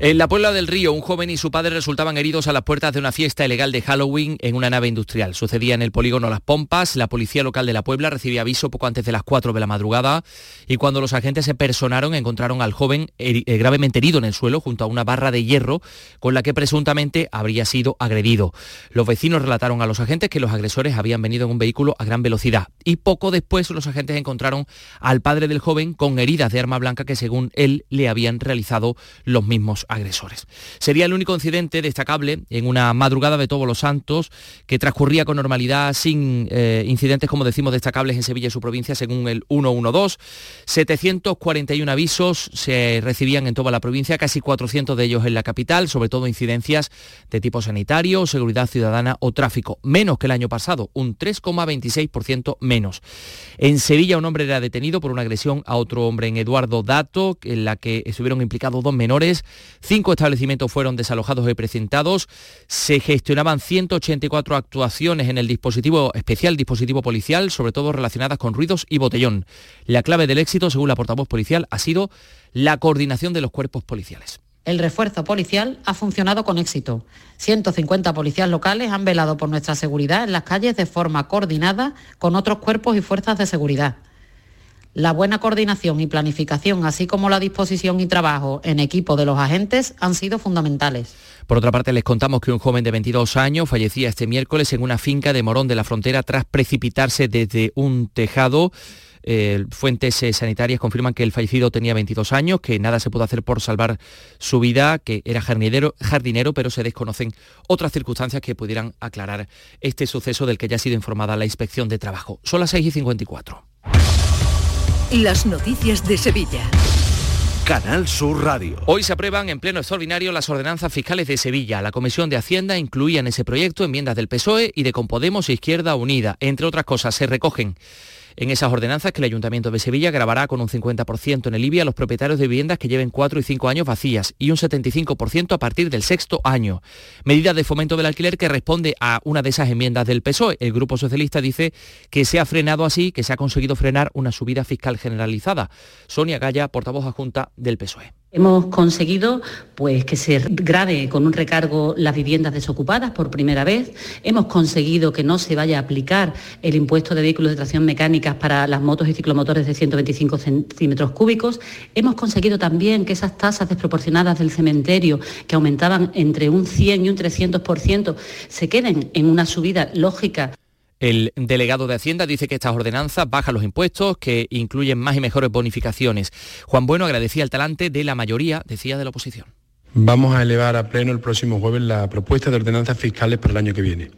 [0.00, 2.92] En la Puebla del Río, un joven y su padre resultaban heridos a las puertas
[2.92, 5.34] de una fiesta ilegal de Halloween en una nave industrial.
[5.34, 6.94] Sucedía en el polígono Las Pompas.
[6.94, 9.66] La policía local de la Puebla recibía aviso poco antes de las 4 de la
[9.66, 10.22] madrugada
[10.68, 14.60] y cuando los agentes se personaron encontraron al joven eh, gravemente herido en el suelo
[14.60, 15.82] junto a una barra de hierro
[16.20, 18.52] con la que presuntamente habría sido agredido.
[18.90, 22.04] Los vecinos relataron a los agentes que los agresores habían venido en un vehículo a
[22.04, 24.66] gran velocidad y poco después los agentes encontraron
[25.00, 28.94] al padre del joven con heridas de arma blanca que según él le habían realizado
[29.24, 30.46] los mismos agresores.
[30.78, 34.30] Sería el único incidente destacable en una madrugada de todos los santos
[34.66, 38.94] que transcurría con normalidad sin eh, incidentes, como decimos, destacables en Sevilla y su provincia,
[38.94, 40.16] según el 112.
[40.66, 45.88] 741 avisos se recibían en toda la provincia, casi 400 de ellos en la capital,
[45.88, 46.90] sobre todo incidencias
[47.30, 53.02] de tipo sanitario, seguridad ciudadana o tráfico, menos que el año pasado, un 3,26% menos.
[53.56, 57.38] En Sevilla un hombre era detenido por una agresión a otro hombre en Eduardo Dato,
[57.42, 59.44] en la que estuvieron implicados dos menores.
[59.80, 62.28] Cinco establecimientos fueron desalojados y presentados.
[62.66, 68.86] Se gestionaban 184 actuaciones en el dispositivo especial, dispositivo policial, sobre todo relacionadas con ruidos
[68.88, 69.46] y botellón.
[69.84, 72.10] La clave del éxito, según la portavoz policial, ha sido
[72.52, 74.40] la coordinación de los cuerpos policiales.
[74.64, 77.02] El refuerzo policial ha funcionado con éxito.
[77.38, 82.36] 150 policías locales han velado por nuestra seguridad en las calles de forma coordinada con
[82.36, 83.96] otros cuerpos y fuerzas de seguridad.
[84.98, 89.38] La buena coordinación y planificación, así como la disposición y trabajo en equipo de los
[89.38, 91.14] agentes, han sido fundamentales.
[91.46, 94.82] Por otra parte, les contamos que un joven de 22 años fallecía este miércoles en
[94.82, 98.72] una finca de Morón de la Frontera tras precipitarse desde un tejado
[99.70, 103.44] fuentes eh, sanitarias confirman que el fallecido tenía 22 años, que nada se pudo hacer
[103.44, 104.00] por salvar
[104.38, 107.30] su vida, que era jardinero, jardinero, pero se desconocen
[107.68, 109.48] otras circunstancias que pudieran aclarar
[109.80, 112.40] este suceso del que ya ha sido informada la inspección de trabajo.
[112.42, 113.64] Son las 6 y 54.
[115.12, 116.70] Las noticias de Sevilla.
[117.64, 118.76] Canal Sur Radio.
[118.84, 121.80] Hoy se aprueban en pleno extraordinario las ordenanzas fiscales de Sevilla.
[121.80, 125.54] La Comisión de Hacienda incluía en ese proyecto enmiendas del PSOE y de Compodemos e
[125.54, 126.36] Izquierda Unida.
[126.40, 127.76] Entre otras cosas, se recogen
[128.40, 131.80] en esas ordenanzas que el Ayuntamiento de Sevilla grabará con un 50% en el IBI
[131.80, 135.52] a los propietarios de viviendas que lleven 4 y 5 años vacías y un 75%
[135.52, 136.80] a partir del sexto año.
[137.24, 140.56] Medida de fomento del alquiler que responde a una de esas enmiendas del PSOE.
[140.60, 141.72] El Grupo Socialista dice
[142.10, 145.68] que se ha frenado así, que se ha conseguido frenar una subida fiscal generalizada.
[146.06, 148.17] Sonia Gaya, portavoz adjunta del PSOE.
[148.30, 149.40] Hemos conseguido
[149.74, 153.92] pues, que se grave con un recargo las viviendas desocupadas por primera vez.
[154.22, 158.34] Hemos conseguido que no se vaya a aplicar el impuesto de vehículos de tracción mecánicas
[158.34, 161.58] para las motos y ciclomotores de 125 centímetros cúbicos.
[161.94, 167.08] Hemos conseguido también que esas tasas desproporcionadas del cementerio, que aumentaban entre un 100 y
[167.08, 168.14] un 300%,
[168.48, 170.52] se queden en una subida lógica.
[171.00, 175.20] El delegado de Hacienda dice que estas ordenanzas bajan los impuestos, que incluyen más y
[175.20, 176.32] mejores bonificaciones.
[176.66, 179.46] Juan Bueno agradecía el talante de la mayoría, decía, de la oposición.
[179.94, 183.58] Vamos a elevar a pleno el próximo jueves la propuesta de ordenanzas fiscales para el
[183.58, 184.10] año que viene.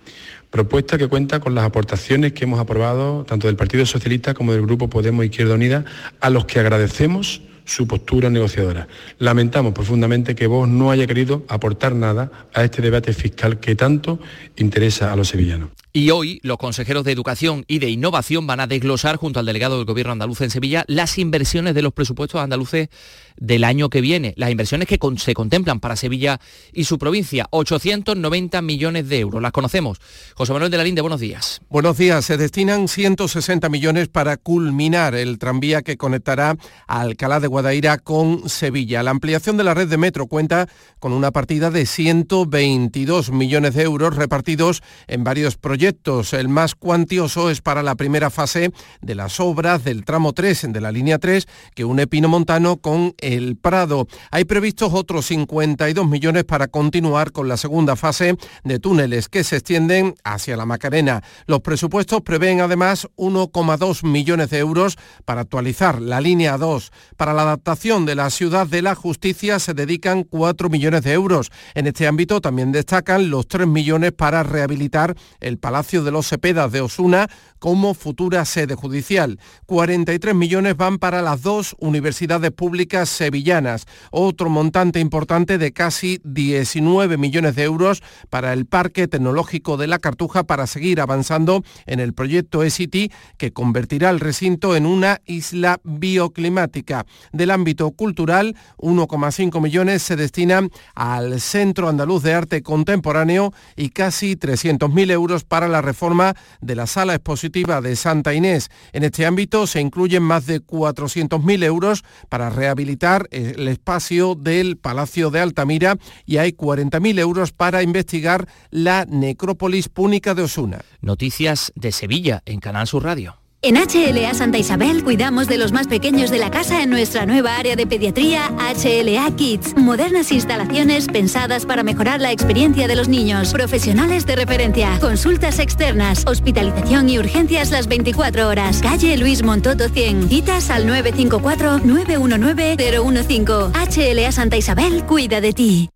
[0.51, 4.63] Propuesta que cuenta con las aportaciones que hemos aprobado tanto del Partido Socialista como del
[4.63, 5.85] Grupo Podemos Izquierda Unida,
[6.21, 8.89] a los que agradecemos su postura negociadora.
[9.19, 14.19] Lamentamos profundamente que vos no haya querido aportar nada a este debate fiscal que tanto
[14.57, 15.71] interesa a los sevillanos.
[15.93, 19.77] Y hoy los consejeros de Educación y de Innovación van a desglosar junto al delegado
[19.77, 22.91] del Gobierno andaluz en Sevilla las inversiones de los presupuestos andaluces
[23.37, 26.39] del año que viene, las inversiones que se contemplan para Sevilla
[26.73, 29.43] y su provincia, 890 millones de euros.
[29.43, 29.99] Las conocemos.
[30.35, 31.61] José Manuel de la Linde, buenos días.
[31.69, 32.25] Buenos días.
[32.25, 38.49] Se destinan 160 millones para culminar el tranvía que conectará a Alcalá de Guadaira con
[38.49, 39.03] Sevilla.
[39.03, 40.69] La ampliación de la red de metro cuenta
[41.01, 47.49] con una partida de 122 millones de euros repartidos en varios proyectos el más cuantioso
[47.49, 48.71] es para la primera fase
[49.01, 53.15] de las obras del tramo 3 de la línea 3 que une Pino Montano con
[53.17, 54.07] el Prado.
[54.31, 59.57] Hay previstos otros 52 millones para continuar con la segunda fase de túneles que se
[59.57, 61.23] extienden hacia la Macarena.
[61.47, 66.93] Los presupuestos prevén además 1,2 millones de euros para actualizar la línea 2.
[67.17, 71.51] Para la adaptación de la ciudad de la justicia se dedican 4 millones de euros.
[71.75, 76.73] En este ámbito también destacan los 3 millones para rehabilitar el Palacio de los Cepedas
[76.73, 77.29] de Osuna
[77.61, 79.39] como futura sede judicial.
[79.67, 83.87] 43 millones van para las dos universidades públicas sevillanas.
[84.11, 90.01] Otro montante importante de casi 19 millones de euros para el Parque Tecnológico de la
[90.01, 95.81] Cartuja para seguir avanzando en el proyecto E-City que convertirá el recinto en una isla
[95.85, 97.07] bioclimática.
[97.33, 104.35] Del ámbito cultural, 1,5 millones se destinan al Centro Andaluz de Arte Contemporáneo y casi
[104.35, 108.71] 300.000 euros para la reforma de la sala expositiva de Santa Inés.
[108.93, 115.31] En este ámbito se incluyen más de 400.000 euros para rehabilitar el espacio del Palacio
[115.31, 115.97] de Altamira
[116.27, 120.81] y hay 40.000 euros para investigar la necrópolis púnica de Osuna.
[121.01, 123.40] Noticias de Sevilla en Canal Sur Radio.
[123.63, 127.59] En HLA Santa Isabel cuidamos de los más pequeños de la casa en nuestra nueva
[127.59, 129.77] área de pediatría HLA Kids.
[129.77, 133.53] Modernas instalaciones pensadas para mejorar la experiencia de los niños.
[133.53, 134.99] Profesionales de referencia.
[134.99, 136.25] Consultas externas.
[136.27, 138.81] Hospitalización y urgencias las 24 horas.
[138.81, 140.31] Calle Luis Montoto 100.
[140.31, 143.73] Citas al 954-919-015.
[143.75, 145.91] HLA Santa Isabel cuida de ti.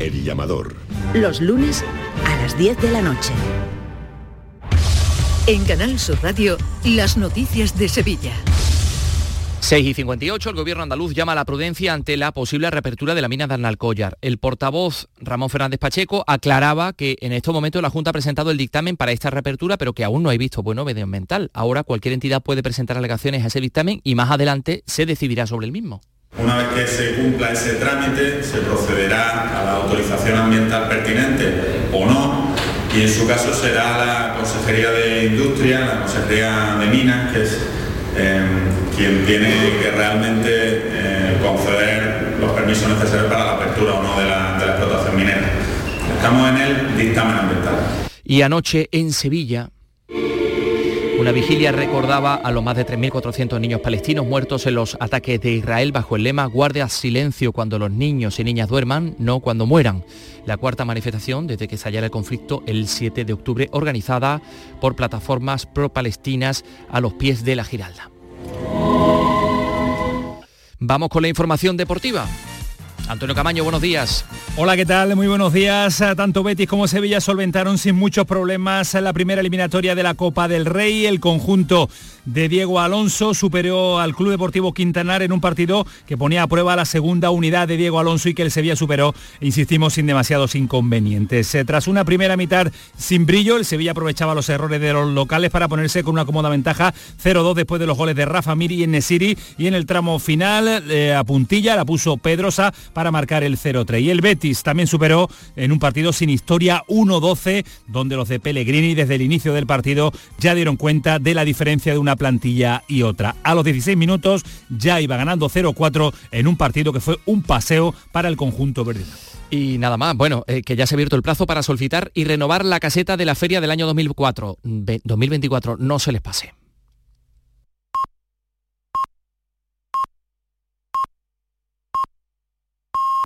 [0.00, 0.74] El llamador.
[1.14, 1.84] Los lunes
[2.26, 3.32] a las 10 de la noche.
[5.48, 8.32] En Canal Sur Radio, las noticias de Sevilla.
[9.60, 13.22] 6 y 58, el gobierno andaluz llama a la prudencia ante la posible reapertura de
[13.22, 14.18] la mina de Arnalcollar.
[14.22, 18.56] El portavoz Ramón Fernández Pacheco aclaraba que en estos momentos la Junta ha presentado el
[18.56, 21.52] dictamen para esta reapertura, pero que aún no hay visto bueno medioambiental.
[21.54, 25.66] Ahora cualquier entidad puede presentar alegaciones a ese dictamen y más adelante se decidirá sobre
[25.66, 26.00] el mismo.
[26.42, 32.04] Una vez que se cumpla ese trámite, se procederá a la autorización ambiental pertinente o
[32.04, 32.55] no
[32.96, 37.58] y en su caso será la Consejería de Industria, la Consejería de Minas, que es
[38.16, 38.46] em,
[38.96, 44.24] quien tiene que realmente eh, conceder los permisos necesarios para la apertura o no de
[44.24, 45.50] la, de la explotación minera.
[46.16, 47.74] Estamos en el dictamen ambiental.
[48.24, 49.68] Y anoche en Sevilla,
[51.18, 55.52] una vigilia recordaba a los más de 3.400 niños palestinos muertos en los ataques de
[55.52, 60.04] Israel bajo el lema Guardia silencio cuando los niños y niñas duerman, no cuando mueran.
[60.46, 64.40] La cuarta manifestación desde que estallara el conflicto el 7 de octubre, organizada
[64.80, 68.10] por plataformas pro-palestinas a los pies de la Giralda.
[70.78, 72.26] Vamos con la información deportiva.
[73.08, 74.24] Antonio Camaño, buenos días.
[74.56, 75.14] Hola, ¿qué tal?
[75.14, 76.02] Muy buenos días.
[76.16, 80.64] Tanto Betis como Sevilla solventaron sin muchos problemas la primera eliminatoria de la Copa del
[80.64, 81.06] Rey.
[81.06, 81.88] El conjunto
[82.26, 86.76] de Diego Alonso superó al Club Deportivo Quintanar en un partido que ponía a prueba
[86.76, 91.54] la segunda unidad de Diego Alonso y que el Sevilla superó, insistimos, sin demasiados inconvenientes.
[91.54, 95.50] Eh, tras una primera mitad sin brillo, el Sevilla aprovechaba los errores de los locales
[95.50, 98.86] para ponerse con una cómoda ventaja 0-2 después de los goles de Rafa Miri y
[98.86, 103.56] Nesiri y en el tramo final eh, a puntilla la puso Pedrosa para marcar el
[103.56, 104.02] 0-3.
[104.02, 108.94] Y el Betis también superó en un partido sin historia 1-12, donde los de Pellegrini
[108.94, 113.02] desde el inicio del partido ya dieron cuenta de la diferencia de una plantilla y
[113.02, 113.36] otra.
[113.42, 117.94] A los 16 minutos ya iba ganando 0-4 en un partido que fue un paseo
[118.12, 119.04] para el conjunto verde.
[119.50, 122.24] Y nada más, bueno, eh, que ya se ha abierto el plazo para solicitar y
[122.24, 124.58] renovar la caseta de la feria del año 2004.
[124.62, 126.52] 2024, no se les pase.